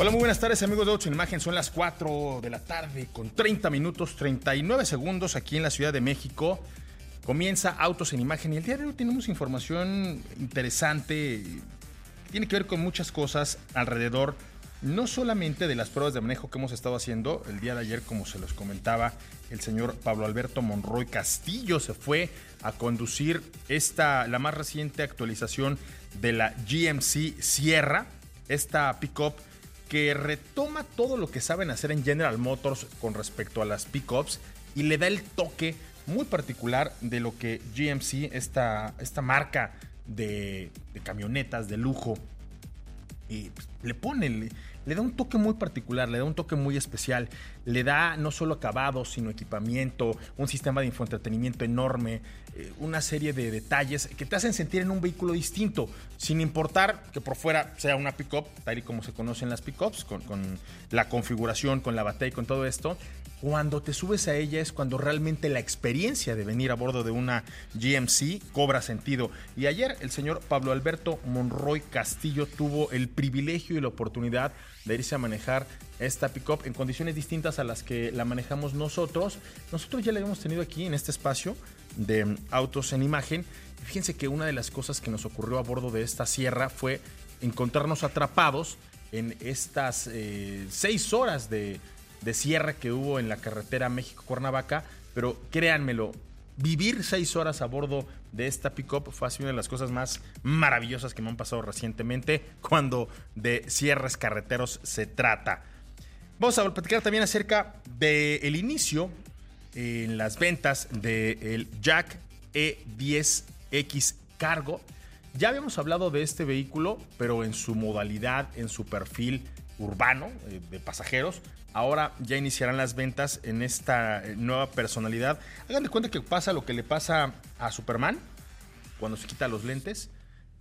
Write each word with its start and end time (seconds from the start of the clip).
Hola, 0.00 0.10
muy 0.10 0.20
buenas 0.20 0.40
tardes 0.40 0.62
amigos 0.62 0.86
de 0.86 0.92
Ocho 0.92 1.08
en 1.10 1.14
Imagen. 1.14 1.40
Son 1.40 1.54
las 1.54 1.70
4 1.70 2.40
de 2.42 2.48
la 2.48 2.58
tarde 2.58 3.08
con 3.12 3.28
30 3.28 3.68
minutos 3.68 4.16
39 4.16 4.86
segundos 4.86 5.36
aquí 5.36 5.58
en 5.58 5.62
la 5.62 5.68
Ciudad 5.68 5.92
de 5.92 6.00
México. 6.00 6.58
Comienza 7.22 7.76
Autos 7.78 8.14
en 8.14 8.20
Imagen 8.20 8.54
y 8.54 8.56
el 8.56 8.62
día 8.62 8.78
de 8.78 8.86
hoy 8.86 8.94
tenemos 8.94 9.28
información 9.28 10.22
interesante. 10.38 11.44
Tiene 12.30 12.48
que 12.48 12.56
ver 12.56 12.66
con 12.66 12.80
muchas 12.80 13.12
cosas 13.12 13.58
alrededor, 13.74 14.36
no 14.80 15.06
solamente 15.06 15.68
de 15.68 15.74
las 15.74 15.90
pruebas 15.90 16.14
de 16.14 16.22
manejo 16.22 16.50
que 16.50 16.56
hemos 16.56 16.72
estado 16.72 16.96
haciendo. 16.96 17.42
El 17.46 17.60
día 17.60 17.74
de 17.74 17.82
ayer, 17.82 18.00
como 18.00 18.24
se 18.24 18.38
los 18.38 18.54
comentaba, 18.54 19.12
el 19.50 19.60
señor 19.60 19.96
Pablo 19.96 20.24
Alberto 20.24 20.62
Monroy 20.62 21.04
Castillo 21.04 21.78
se 21.78 21.92
fue 21.92 22.30
a 22.62 22.72
conducir 22.72 23.42
esta, 23.68 24.26
la 24.28 24.38
más 24.38 24.54
reciente 24.54 25.02
actualización 25.02 25.78
de 26.22 26.32
la 26.32 26.54
GMC 26.66 27.42
Sierra, 27.42 28.06
esta 28.48 28.98
pickup 28.98 29.34
que 29.90 30.14
retoma 30.14 30.84
todo 30.84 31.16
lo 31.16 31.30
que 31.30 31.40
saben 31.40 31.68
hacer 31.68 31.90
en 31.90 32.04
General 32.04 32.38
Motors 32.38 32.86
con 33.00 33.12
respecto 33.12 33.60
a 33.60 33.64
las 33.64 33.86
pickups 33.86 34.38
y 34.76 34.84
le 34.84 34.96
da 34.98 35.08
el 35.08 35.20
toque 35.20 35.74
muy 36.06 36.24
particular 36.24 36.92
de 37.00 37.18
lo 37.18 37.36
que 37.36 37.60
GMC, 37.76 38.32
esta, 38.32 38.94
esta 39.00 39.20
marca 39.20 39.72
de, 40.06 40.70
camionetas 41.02 41.68
de 41.68 41.76
lujo, 41.76 42.16
y 43.28 43.50
pues, 43.50 43.68
le 43.82 43.94
pone, 43.94 44.50
le 44.86 44.94
da 44.94 45.00
un 45.00 45.12
toque 45.12 45.38
muy 45.38 45.54
particular, 45.54 46.08
le 46.08 46.18
da 46.18 46.24
un 46.24 46.34
toque 46.34 46.54
muy 46.54 46.76
especial, 46.76 47.28
le 47.64 47.82
da 47.82 48.16
no 48.16 48.30
solo 48.30 48.54
acabado, 48.54 49.04
sino 49.04 49.28
equipamiento, 49.28 50.16
un 50.36 50.46
sistema 50.46 50.82
de 50.82 50.86
infoentretenimiento 50.86 51.64
enorme, 51.64 52.22
una 52.78 53.00
serie 53.00 53.32
de 53.32 53.50
detalles 53.50 54.08
que 54.16 54.26
te 54.26 54.36
hacen 54.36 54.52
sentir 54.52 54.82
en 54.82 54.90
un 54.90 55.00
vehículo 55.00 55.32
distinto, 55.32 55.88
sin 56.16 56.40
importar 56.40 57.02
que 57.12 57.20
por 57.20 57.36
fuera 57.36 57.74
sea 57.78 57.96
una 57.96 58.12
pickup, 58.12 58.46
tal 58.64 58.78
y 58.78 58.82
como 58.82 59.02
se 59.02 59.12
conocen 59.12 59.50
las 59.50 59.60
pickups, 59.60 60.04
con, 60.04 60.22
con 60.22 60.58
la 60.90 61.08
configuración, 61.08 61.80
con 61.80 61.96
la 61.96 62.02
batería 62.02 62.28
y 62.28 62.32
con 62.32 62.46
todo 62.46 62.66
esto, 62.66 62.96
cuando 63.40 63.80
te 63.80 63.94
subes 63.94 64.28
a 64.28 64.36
ella 64.36 64.60
es 64.60 64.70
cuando 64.70 64.98
realmente 64.98 65.48
la 65.48 65.60
experiencia 65.60 66.36
de 66.36 66.44
venir 66.44 66.70
a 66.70 66.74
bordo 66.74 67.02
de 67.02 67.10
una 67.10 67.42
GMC 67.74 68.52
cobra 68.52 68.82
sentido. 68.82 69.30
Y 69.56 69.66
ayer 69.66 69.96
el 70.00 70.10
señor 70.10 70.40
Pablo 70.40 70.72
Alberto 70.72 71.18
Monroy 71.24 71.80
Castillo 71.80 72.46
tuvo 72.46 72.90
el 72.90 73.08
privilegio 73.08 73.78
y 73.78 73.80
la 73.80 73.88
oportunidad 73.88 74.52
de 74.84 74.94
irse 74.94 75.14
a 75.14 75.18
manejar 75.18 75.66
esta 76.00 76.30
pickup 76.30 76.66
en 76.66 76.72
condiciones 76.72 77.14
distintas 77.14 77.58
a 77.58 77.64
las 77.64 77.82
que 77.82 78.10
la 78.12 78.24
manejamos 78.24 78.74
nosotros. 78.74 79.38
Nosotros 79.70 80.04
ya 80.04 80.12
la 80.12 80.20
hemos 80.20 80.40
tenido 80.40 80.62
aquí 80.62 80.86
en 80.86 80.94
este 80.94 81.10
espacio 81.10 81.56
de 81.96 82.36
autos 82.50 82.92
en 82.92 83.02
imagen. 83.02 83.44
Fíjense 83.84 84.16
que 84.16 84.28
una 84.28 84.46
de 84.46 84.52
las 84.52 84.70
cosas 84.70 85.00
que 85.00 85.10
nos 85.10 85.24
ocurrió 85.24 85.58
a 85.58 85.62
bordo 85.62 85.90
de 85.90 86.02
esta 86.02 86.26
sierra 86.26 86.68
fue 86.68 87.00
encontrarnos 87.40 88.02
atrapados 88.02 88.76
en 89.12 89.36
estas 89.40 90.08
eh, 90.08 90.66
seis 90.70 91.12
horas 91.12 91.50
de 91.50 91.80
de 92.22 92.34
cierre 92.34 92.76
que 92.76 92.92
hubo 92.92 93.18
en 93.18 93.28
la 93.28 93.36
carretera 93.36 93.88
México-Cuernavaca, 93.88 94.84
pero 95.14 95.40
créanmelo, 95.50 96.12
vivir 96.56 97.02
seis 97.04 97.34
horas 97.36 97.62
a 97.62 97.66
bordo 97.66 98.06
de 98.32 98.46
esta 98.46 98.74
pickup 98.74 99.10
fue 99.10 99.28
así 99.28 99.42
una 99.42 99.50
de 99.50 99.56
las 99.56 99.68
cosas 99.68 99.90
más 99.90 100.20
maravillosas 100.42 101.14
que 101.14 101.22
me 101.22 101.30
han 101.30 101.36
pasado 101.36 101.62
recientemente 101.62 102.44
cuando 102.60 103.08
de 103.34 103.64
cierres 103.68 104.16
carreteros 104.16 104.80
se 104.82 105.06
trata. 105.06 105.64
Vamos 106.40 106.56
a 106.56 106.72
platicar 106.72 107.02
también 107.02 107.22
acerca 107.22 107.74
del 107.98 108.56
inicio 108.56 109.10
en 109.74 110.16
las 110.16 110.38
ventas 110.38 110.88
del 110.90 111.68
Jack 111.82 112.16
E10X 112.54 114.14
Cargo. 114.38 114.80
Ya 115.34 115.50
habíamos 115.50 115.76
hablado 115.76 116.10
de 116.10 116.22
este 116.22 116.46
vehículo, 116.46 116.98
pero 117.18 117.44
en 117.44 117.52
su 117.52 117.74
modalidad, 117.74 118.48
en 118.56 118.70
su 118.70 118.86
perfil 118.86 119.42
urbano 119.78 120.30
eh, 120.48 120.62
de 120.70 120.80
pasajeros. 120.80 121.42
Ahora 121.74 122.14
ya 122.20 122.38
iniciarán 122.38 122.78
las 122.78 122.94
ventas 122.94 123.40
en 123.42 123.60
esta 123.60 124.24
eh, 124.24 124.34
nueva 124.34 124.70
personalidad. 124.70 125.38
Hagan 125.68 125.82
de 125.82 125.90
cuenta 125.90 126.10
que 126.10 126.22
pasa 126.22 126.54
lo 126.54 126.64
que 126.64 126.72
le 126.72 126.82
pasa 126.82 127.34
a 127.58 127.70
Superman 127.70 128.18
cuando 128.98 129.18
se 129.18 129.26
quita 129.26 129.46
los 129.46 129.64
lentes 129.64 130.08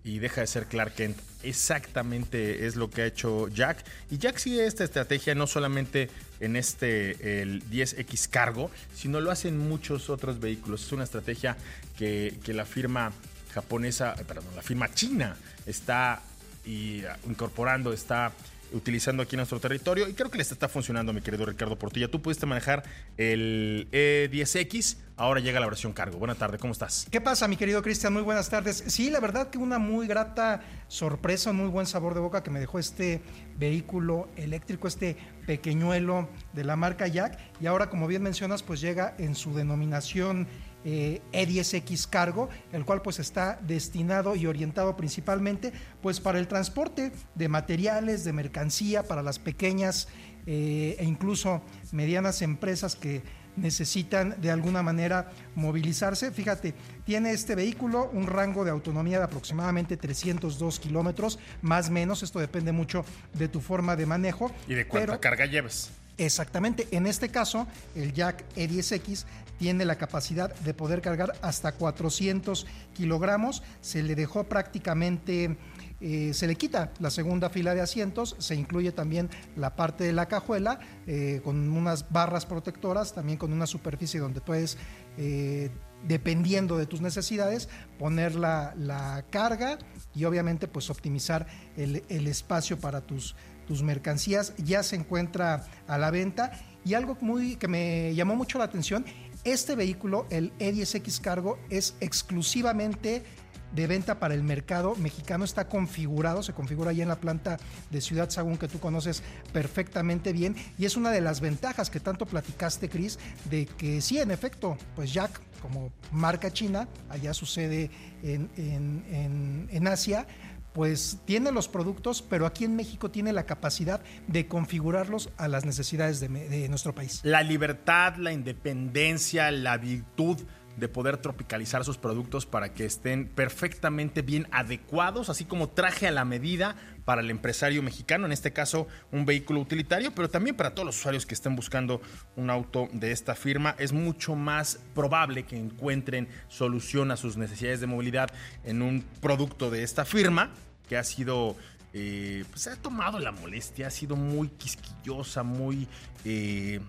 y 0.03 0.19
deja 0.19 0.41
de 0.41 0.47
ser 0.47 0.65
Clark 0.65 0.95
Kent. 0.95 1.17
Exactamente 1.43 2.65
es 2.65 2.75
lo 2.75 2.89
que 2.89 3.01
ha 3.01 3.05
hecho 3.05 3.47
Jack. 3.49 3.83
Y 4.09 4.17
Jack 4.17 4.37
sigue 4.37 4.65
esta 4.65 4.83
estrategia 4.83 5.35
no 5.35 5.47
solamente 5.47 6.09
en 6.39 6.55
este 6.55 7.41
el 7.41 7.63
10X 7.69 8.29
Cargo, 8.29 8.71
sino 8.95 9.21
lo 9.21 9.31
hace 9.31 9.49
en 9.49 9.57
muchos 9.57 10.09
otros 10.09 10.39
vehículos. 10.39 10.85
Es 10.85 10.91
una 10.91 11.03
estrategia 11.03 11.57
que, 11.97 12.33
la 12.47 12.65
firma 12.65 13.11
japonesa, 13.53 14.15
eh, 14.19 14.23
perdón, 14.25 14.55
la 14.55 14.61
firma 14.61 14.91
china 14.93 15.37
está 15.65 16.21
y, 16.65 17.03
incorporando, 17.27 17.93
está 17.93 18.31
utilizando 18.71 19.23
aquí 19.23 19.35
nuestro 19.35 19.59
territorio 19.59 20.07
y 20.07 20.13
creo 20.13 20.29
que 20.29 20.37
les 20.37 20.51
está 20.51 20.67
funcionando, 20.67 21.13
mi 21.13 21.21
querido 21.21 21.45
Ricardo 21.45 21.77
Portilla. 21.77 22.09
Tú 22.09 22.21
pudiste 22.21 22.45
manejar 22.45 22.83
el 23.17 23.87
E10X, 23.91 24.97
ahora 25.17 25.39
llega 25.39 25.59
la 25.59 25.65
versión 25.67 25.93
cargo. 25.93 26.17
Buenas 26.17 26.37
tardes, 26.37 26.59
¿cómo 26.59 26.73
estás? 26.73 27.07
¿Qué 27.11 27.21
pasa, 27.21 27.47
mi 27.47 27.57
querido 27.57 27.81
Cristian? 27.81 28.13
Muy 28.13 28.21
buenas 28.21 28.49
tardes. 28.49 28.83
Sí, 28.87 29.09
la 29.09 29.19
verdad 29.19 29.49
que 29.49 29.57
una 29.57 29.79
muy 29.79 30.07
grata 30.07 30.61
sorpresa, 30.87 31.51
un 31.51 31.57
muy 31.57 31.69
buen 31.69 31.85
sabor 31.85 32.13
de 32.13 32.19
boca 32.19 32.43
que 32.43 32.51
me 32.51 32.59
dejó 32.59 32.79
este 32.79 33.21
vehículo 33.57 34.29
eléctrico, 34.35 34.87
este 34.87 35.17
pequeñuelo 35.45 36.29
de 36.53 36.63
la 36.63 36.75
marca 36.75 37.07
Jack 37.07 37.37
y 37.59 37.65
ahora, 37.67 37.89
como 37.89 38.07
bien 38.07 38.23
mencionas, 38.23 38.63
pues 38.63 38.81
llega 38.81 39.15
en 39.17 39.35
su 39.35 39.53
denominación 39.53 40.47
eh, 40.85 41.21
E10X 41.33 42.07
Cargo, 42.09 42.49
el 42.71 42.85
cual 42.85 43.01
pues 43.01 43.19
está 43.19 43.59
destinado 43.61 44.35
y 44.35 44.45
orientado 44.47 44.95
principalmente 44.95 45.71
pues 46.01 46.19
para 46.19 46.39
el 46.39 46.47
transporte 46.47 47.11
de 47.35 47.49
materiales, 47.49 48.23
de 48.23 48.33
mercancía, 48.33 49.03
para 49.03 49.21
las 49.23 49.39
pequeñas 49.39 50.07
eh, 50.45 50.95
e 50.99 51.03
incluso 51.05 51.61
medianas 51.91 52.41
empresas 52.41 52.95
que 52.95 53.21
necesitan 53.55 54.39
de 54.41 54.51
alguna 54.51 54.81
manera 54.81 55.29
movilizarse. 55.55 56.31
Fíjate, 56.31 56.73
tiene 57.05 57.31
este 57.31 57.55
vehículo 57.55 58.09
un 58.13 58.25
rango 58.27 58.63
de 58.63 58.71
autonomía 58.71 59.17
de 59.17 59.25
aproximadamente 59.25 59.97
302 59.97 60.79
kilómetros, 60.79 61.39
más 61.61 61.89
o 61.89 61.91
menos, 61.91 62.23
esto 62.23 62.39
depende 62.39 62.71
mucho 62.71 63.03
de 63.33 63.49
tu 63.49 63.59
forma 63.59 63.95
de 63.97 64.05
manejo. 64.05 64.51
¿Y 64.67 64.75
de 64.75 64.87
cuánta 64.87 65.07
pero- 65.07 65.19
carga 65.21 65.45
lleves? 65.45 65.91
Exactamente, 66.19 66.85
en 66.91 67.07
este 67.07 67.29
caso, 67.29 67.65
el 67.95 68.13
Jack 68.13 68.43
E10X 68.57 69.23
tiene 69.57 69.85
la 69.85 69.97
capacidad 69.97 70.53
de 70.53 70.73
poder 70.73 71.01
cargar 71.01 71.33
hasta 71.41 71.71
400 71.71 72.67
kilogramos. 72.93 73.63
Se 73.79 74.03
le 74.03 74.15
dejó 74.15 74.43
prácticamente, 74.43 75.57
eh, 76.01 76.31
se 76.33 76.45
le 76.45 76.55
quita 76.55 76.91
la 76.99 77.09
segunda 77.09 77.49
fila 77.49 77.73
de 77.73 77.79
asientos, 77.79 78.35
se 78.37 78.55
incluye 78.55 78.91
también 78.91 79.29
la 79.55 79.77
parte 79.77 80.03
de 80.03 80.11
la 80.11 80.27
cajuela 80.27 80.81
eh, 81.07 81.39
con 81.41 81.69
unas 81.69 82.11
barras 82.11 82.45
protectoras, 82.45 83.13
también 83.13 83.37
con 83.37 83.53
una 83.53 83.65
superficie 83.65 84.19
donde 84.19 84.41
puedes, 84.41 84.77
eh, 85.17 85.69
dependiendo 86.05 86.77
de 86.77 86.85
tus 86.85 86.99
necesidades, 86.99 87.69
poner 87.97 88.35
la, 88.35 89.23
carga 89.29 89.77
y 90.13 90.25
obviamente 90.25 90.67
pues 90.67 90.89
optimizar 90.89 91.47
el, 91.77 92.03
el 92.09 92.27
espacio 92.27 92.77
para 92.77 92.99
tus 92.99 93.37
tus 93.69 93.83
mercancías 93.83 94.53
ya 94.57 94.81
se 94.81 94.95
encuentra 94.95 95.63
a 95.87 95.99
la 95.99 96.09
venta. 96.09 96.51
Y 96.83 96.95
algo 96.95 97.15
muy 97.21 97.55
que 97.55 97.67
me 97.67 98.15
llamó 98.15 98.35
mucho 98.35 98.57
la 98.57 98.63
atención, 98.63 99.05
este 99.43 99.75
vehículo, 99.75 100.25
el 100.31 100.51
E10X 100.57 101.21
Cargo, 101.21 101.59
es 101.69 101.93
exclusivamente 102.01 103.23
de 103.71 103.85
venta 103.85 104.19
para 104.19 104.33
el 104.33 104.41
mercado 104.41 104.95
mexicano, 104.95 105.45
está 105.45 105.67
configurado, 105.67 106.41
se 106.41 106.53
configura 106.53 106.89
ahí 106.89 107.03
en 107.03 107.09
la 107.09 107.19
planta 107.19 107.57
de 107.91 108.01
Ciudad 108.01 108.31
Sagún 108.31 108.57
que 108.57 108.67
tú 108.67 108.79
conoces 108.79 109.21
perfectamente 109.53 110.33
bien. 110.33 110.55
Y 110.79 110.85
es 110.85 110.97
una 110.97 111.11
de 111.11 111.21
las 111.21 111.39
ventajas 111.39 111.91
que 111.91 111.99
tanto 111.99 112.25
platicaste, 112.25 112.89
Chris, 112.89 113.19
de 113.51 113.67
que 113.67 114.01
sí, 114.01 114.17
en 114.17 114.31
efecto, 114.31 114.79
pues 114.95 115.13
Jack 115.13 115.41
como 115.61 115.91
marca 116.11 116.51
china, 116.51 116.87
allá 117.09 117.35
sucede 117.35 117.91
en, 118.23 118.49
en, 118.57 119.05
en, 119.11 119.67
en 119.69 119.87
Asia, 119.87 120.25
pues 120.73 121.19
tiene 121.25 121.51
los 121.51 121.67
productos, 121.67 122.21
pero 122.21 122.45
aquí 122.45 122.65
en 122.65 122.75
México 122.75 123.09
tiene 123.09 123.33
la 123.33 123.45
capacidad 123.45 124.01
de 124.27 124.47
configurarlos 124.47 125.29
a 125.37 125.47
las 125.47 125.65
necesidades 125.65 126.19
de, 126.19 126.27
de, 126.27 126.69
nuestro 126.69 126.93
país. 126.93 127.21
La 127.23 127.43
libertad, 127.43 128.15
la 128.17 128.31
independencia, 128.31 129.51
la 129.51 129.77
virtud 129.77 130.37
de 130.79 130.87
poder 130.87 131.17
tropicalizar 131.17 131.83
sus 131.83 131.97
productos 131.97 132.45
para 132.45 132.73
que 132.73 132.85
estén 132.85 133.27
perfectamente 133.27 134.21
bien 134.21 134.47
adecuados, 134.51 135.29
así 135.29 135.45
como 135.45 135.69
traje 135.69 136.07
a 136.07 136.11
la 136.11 136.25
medida 136.25 136.75
para 137.05 137.21
el 137.21 137.29
empresario 137.29 137.81
mexicano, 137.81 138.25
en 138.25 138.31
este 138.31 138.53
caso 138.53 138.87
un 139.11 139.25
vehículo 139.25 139.59
utilitario, 139.59 140.11
pero 140.13 140.29
también 140.29 140.55
para 140.55 140.75
todos 140.75 140.85
los 140.85 140.97
usuarios 140.97 141.25
que 141.25 141.33
estén 141.33 141.55
buscando 141.55 142.01
un 142.35 142.49
auto 142.49 142.87
de 142.93 143.11
esta 143.11 143.35
firma, 143.35 143.75
es 143.79 143.93
mucho 143.93 144.35
más 144.35 144.79
probable 144.93 145.43
que 145.43 145.57
encuentren 145.57 146.27
solución 146.47 147.11
a 147.11 147.17
sus 147.17 147.37
necesidades 147.37 147.79
de 147.81 147.87
movilidad 147.87 148.29
en 148.63 148.81
un 148.81 149.03
producto 149.21 149.69
de 149.69 149.83
esta 149.83 150.05
firma 150.05 150.51
que 150.87 150.97
ha 150.97 151.03
sido 151.03 151.55
eh, 151.93 152.45
pues 152.51 152.67
ha 152.67 152.75
tomado 152.75 153.17
la 153.19 153.31
molestia, 153.31 153.87
ha 153.87 153.91
sido 153.91 154.15
muy 154.15 154.49
quisquillosa, 154.49 155.41
muy, 155.41 155.87
eh, 156.23 156.79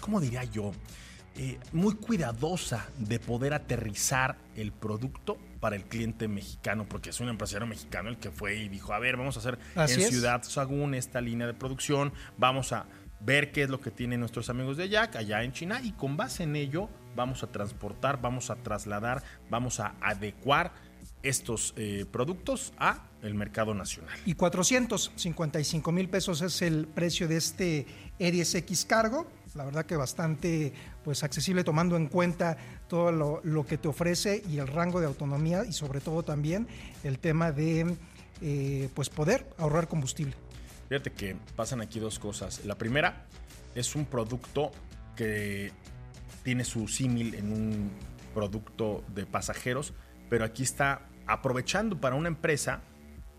¿cómo 0.00 0.20
diría 0.20 0.42
yo? 0.44 0.72
Eh, 1.38 1.58
muy 1.72 1.94
cuidadosa 1.94 2.88
de 2.98 3.20
poder 3.20 3.54
aterrizar 3.54 4.36
el 4.56 4.72
producto 4.72 5.38
para 5.60 5.76
el 5.76 5.84
cliente 5.84 6.26
mexicano, 6.26 6.84
porque 6.88 7.10
es 7.10 7.20
un 7.20 7.28
empresario 7.28 7.66
mexicano 7.66 8.08
el 8.08 8.18
que 8.18 8.32
fue 8.32 8.56
y 8.56 8.68
dijo, 8.68 8.92
a 8.92 8.98
ver, 8.98 9.16
vamos 9.16 9.36
a 9.36 9.40
hacer 9.40 9.58
en 9.76 10.00
Ciudad 10.00 10.42
Sagún 10.42 10.94
esta 10.94 11.20
línea 11.20 11.46
de 11.46 11.54
producción, 11.54 12.12
vamos 12.36 12.72
a 12.72 12.86
ver 13.20 13.52
qué 13.52 13.62
es 13.62 13.70
lo 13.70 13.80
que 13.80 13.90
tienen 13.92 14.20
nuestros 14.20 14.50
amigos 14.50 14.76
de 14.76 14.88
Jack 14.88 15.14
allá 15.14 15.42
en 15.42 15.52
China 15.52 15.80
y 15.82 15.92
con 15.92 16.16
base 16.16 16.42
en 16.42 16.56
ello 16.56 16.88
vamos 17.14 17.42
a 17.42 17.46
transportar, 17.52 18.20
vamos 18.20 18.50
a 18.50 18.56
trasladar, 18.56 19.22
vamos 19.48 19.80
a 19.80 19.94
adecuar 20.00 20.72
estos 21.22 21.74
eh, 21.76 22.04
productos 22.10 22.72
a 22.78 23.04
el 23.22 23.34
mercado 23.34 23.74
nacional. 23.74 24.16
Y 24.24 24.34
455 24.34 25.92
mil 25.92 26.08
pesos 26.08 26.42
es 26.42 26.62
el 26.62 26.86
precio 26.86 27.26
de 27.26 27.36
este 27.36 27.86
E10X 28.20 28.86
Cargo. 28.86 29.26
La 29.54 29.64
verdad 29.64 29.86
que 29.86 29.96
bastante 29.96 30.72
pues, 31.08 31.24
accesible 31.24 31.64
tomando 31.64 31.96
en 31.96 32.06
cuenta 32.06 32.58
todo 32.86 33.10
lo, 33.42 33.66
que 33.66 33.78
te 33.78 33.88
ofrece 33.88 34.42
y 34.46 34.58
el 34.58 34.66
rango 34.66 35.00
de 35.00 35.06
autonomía 35.06 35.64
y 35.64 35.72
sobre 35.72 36.02
todo 36.02 36.22
también 36.22 36.68
el 37.02 37.18
tema 37.18 37.50
de 37.50 37.96
eh, 38.42 38.90
pues 38.92 39.08
poder 39.08 39.46
ahorrar 39.56 39.88
combustible. 39.88 40.34
Fíjate 40.90 41.10
que 41.12 41.34
pasan 41.56 41.80
aquí 41.80 41.98
dos 41.98 42.18
cosas. 42.18 42.62
La 42.66 42.76
primera 42.76 43.24
es 43.74 43.96
un 43.96 44.04
producto 44.04 44.70
que 45.16 45.72
tiene 46.42 46.62
su 46.62 46.88
símil 46.88 47.34
en 47.36 47.54
un 47.54 47.90
producto 48.34 49.02
de 49.14 49.24
pasajeros, 49.24 49.94
pero 50.28 50.44
aquí 50.44 50.62
está 50.62 51.08
aprovechando 51.26 51.98
para 51.98 52.16
una 52.16 52.28
empresa 52.28 52.82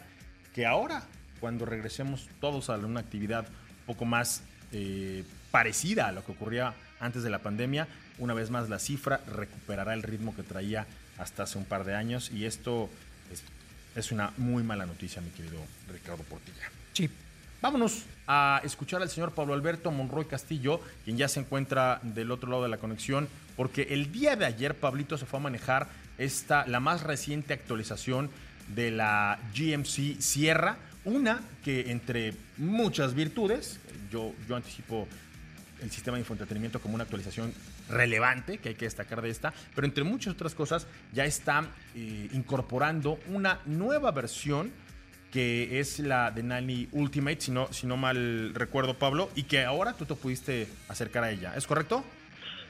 que 0.54 0.64
ahora, 0.64 1.02
cuando 1.40 1.66
regresemos 1.66 2.28
todos 2.40 2.70
a 2.70 2.76
una 2.76 3.00
actividad 3.00 3.46
un 3.48 3.86
poco 3.86 4.04
más 4.04 4.42
eh, 4.70 5.24
parecida 5.50 6.06
a 6.06 6.12
lo 6.12 6.24
que 6.24 6.32
ocurría 6.32 6.74
antes 7.00 7.24
de 7.24 7.30
la 7.30 7.40
pandemia, 7.40 7.88
una 8.18 8.32
vez 8.32 8.50
más 8.50 8.68
la 8.68 8.78
cifra 8.78 9.20
recuperará 9.26 9.92
el 9.92 10.04
ritmo 10.04 10.36
que 10.36 10.44
traía 10.44 10.86
hasta 11.18 11.42
hace 11.42 11.58
un 11.58 11.64
par 11.64 11.84
de 11.84 11.96
años 11.96 12.30
y 12.30 12.44
esto 12.44 12.88
es, 13.32 13.42
es 13.96 14.12
una 14.12 14.32
muy 14.36 14.62
mala 14.62 14.86
noticia, 14.86 15.20
mi 15.20 15.30
querido 15.30 15.58
Ricardo 15.92 16.22
Portilla. 16.22 16.70
Sí, 16.92 17.10
Vámonos 17.64 18.02
a 18.26 18.60
escuchar 18.62 19.00
al 19.00 19.08
señor 19.08 19.32
Pablo 19.32 19.54
Alberto 19.54 19.90
Monroy 19.90 20.26
Castillo, 20.26 20.82
quien 21.02 21.16
ya 21.16 21.28
se 21.28 21.40
encuentra 21.40 21.98
del 22.02 22.30
otro 22.30 22.50
lado 22.50 22.62
de 22.62 22.68
la 22.68 22.76
conexión, 22.76 23.26
porque 23.56 23.86
el 23.88 24.12
día 24.12 24.36
de 24.36 24.44
ayer 24.44 24.74
Pablito 24.74 25.16
se 25.16 25.24
fue 25.24 25.40
a 25.40 25.44
manejar 25.44 25.88
esta, 26.18 26.66
la 26.66 26.78
más 26.80 27.04
reciente 27.04 27.54
actualización 27.54 28.28
de 28.74 28.90
la 28.90 29.38
GMC 29.54 30.20
Sierra, 30.20 30.76
una 31.06 31.40
que 31.64 31.90
entre 31.90 32.34
muchas 32.58 33.14
virtudes, 33.14 33.80
yo, 34.10 34.34
yo 34.46 34.56
anticipo 34.56 35.08
el 35.80 35.90
sistema 35.90 36.18
de 36.18 36.20
infoentretenimiento 36.20 36.82
como 36.82 36.96
una 36.96 37.04
actualización 37.04 37.54
relevante 37.88 38.58
que 38.58 38.68
hay 38.68 38.74
que 38.74 38.84
destacar 38.84 39.22
de 39.22 39.30
esta, 39.30 39.54
pero 39.74 39.86
entre 39.86 40.04
muchas 40.04 40.34
otras 40.34 40.54
cosas 40.54 40.86
ya 41.14 41.24
está 41.24 41.66
eh, 41.94 42.28
incorporando 42.34 43.18
una 43.28 43.60
nueva 43.64 44.10
versión 44.10 44.70
que 45.34 45.80
es 45.80 45.98
la 45.98 46.30
de 46.30 46.44
Nani 46.44 46.86
Ultimate, 46.92 47.40
si 47.40 47.50
no, 47.50 47.66
si 47.72 47.88
no 47.88 47.96
mal 47.96 48.54
recuerdo, 48.54 48.94
Pablo, 48.94 49.28
y 49.34 49.42
que 49.42 49.64
ahora 49.64 49.94
tú 49.94 50.06
te 50.06 50.14
pudiste 50.14 50.68
acercar 50.86 51.24
a 51.24 51.32
ella. 51.32 51.54
¿Es 51.56 51.66
correcto? 51.66 52.04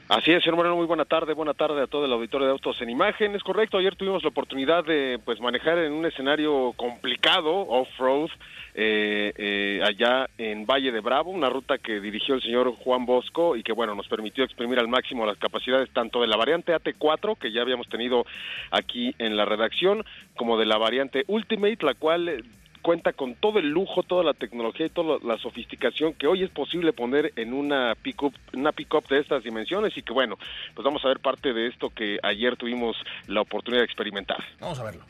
Así 0.07 0.31
es, 0.31 0.43
señor 0.43 0.57
Moreno, 0.57 0.75
muy 0.75 0.85
buena 0.85 1.05
tarde, 1.05 1.33
buena 1.33 1.55
tarde 1.55 1.81
a 1.81 1.87
todo 1.87 2.05
el 2.05 2.13
auditorio 2.13 2.45
de 2.45 2.51
Autos 2.53 2.79
en 2.79 2.91
Imagen. 2.91 3.33
Es 3.33 3.41
correcto, 3.41 3.79
ayer 3.79 3.95
tuvimos 3.95 4.21
la 4.21 4.29
oportunidad 4.29 4.85
de 4.85 5.19
pues 5.25 5.41
manejar 5.41 5.79
en 5.79 5.93
un 5.93 6.05
escenario 6.05 6.73
complicado, 6.73 7.67
off-road, 7.67 8.29
eh, 8.75 9.33
eh, 9.35 9.81
allá 9.83 10.29
en 10.37 10.67
Valle 10.67 10.91
de 10.91 10.99
Bravo, 10.99 11.31
una 11.31 11.49
ruta 11.49 11.79
que 11.79 11.99
dirigió 11.99 12.35
el 12.35 12.43
señor 12.43 12.71
Juan 12.75 13.07
Bosco 13.07 13.55
y 13.55 13.63
que 13.63 13.73
bueno, 13.73 13.95
nos 13.95 14.07
permitió 14.07 14.43
exprimir 14.43 14.77
al 14.77 14.87
máximo 14.87 15.25
las 15.25 15.39
capacidades 15.39 15.89
tanto 15.89 16.21
de 16.21 16.27
la 16.27 16.37
variante 16.37 16.75
AT4, 16.75 17.35
que 17.39 17.51
ya 17.51 17.63
habíamos 17.63 17.89
tenido 17.89 18.27
aquí 18.69 19.15
en 19.17 19.35
la 19.35 19.45
redacción, 19.45 20.05
como 20.35 20.59
de 20.59 20.67
la 20.67 20.77
variante 20.77 21.23
Ultimate, 21.25 21.83
la 21.83 21.95
cual 21.95 22.43
cuenta 22.85 23.13
con 23.13 23.33
todo 23.33 23.57
el 23.57 23.69
lujo, 23.71 24.03
toda 24.03 24.23
la 24.23 24.35
tecnología 24.35 24.85
y 24.85 24.89
toda 24.89 25.17
la 25.23 25.39
sofisticación 25.39 26.13
que 26.13 26.27
hoy 26.27 26.43
es 26.43 26.51
posible 26.51 26.93
poner 26.93 27.33
en 27.35 27.51
una 27.51 27.95
pickup, 27.95 28.35
una 28.53 28.71
pickup 28.73 29.07
de 29.07 29.21
estas 29.21 29.43
dimensiones 29.43 29.97
y 29.97 30.03
que 30.03 30.13
bueno, 30.13 30.37
pues 30.75 30.85
vamos 30.85 31.03
a 31.03 31.07
ver 31.07 31.19
parte 31.19 31.51
de 31.51 31.65
esto 31.65 31.89
que 31.89 32.19
ayer 32.21 32.55
tuvimos 32.57 32.95
la 33.25 33.41
oportunidad 33.41 33.81
de 33.81 33.85
experimentar. 33.85 34.37
Vamos 34.59 34.79
a 34.79 34.83
verlo. 34.83 35.03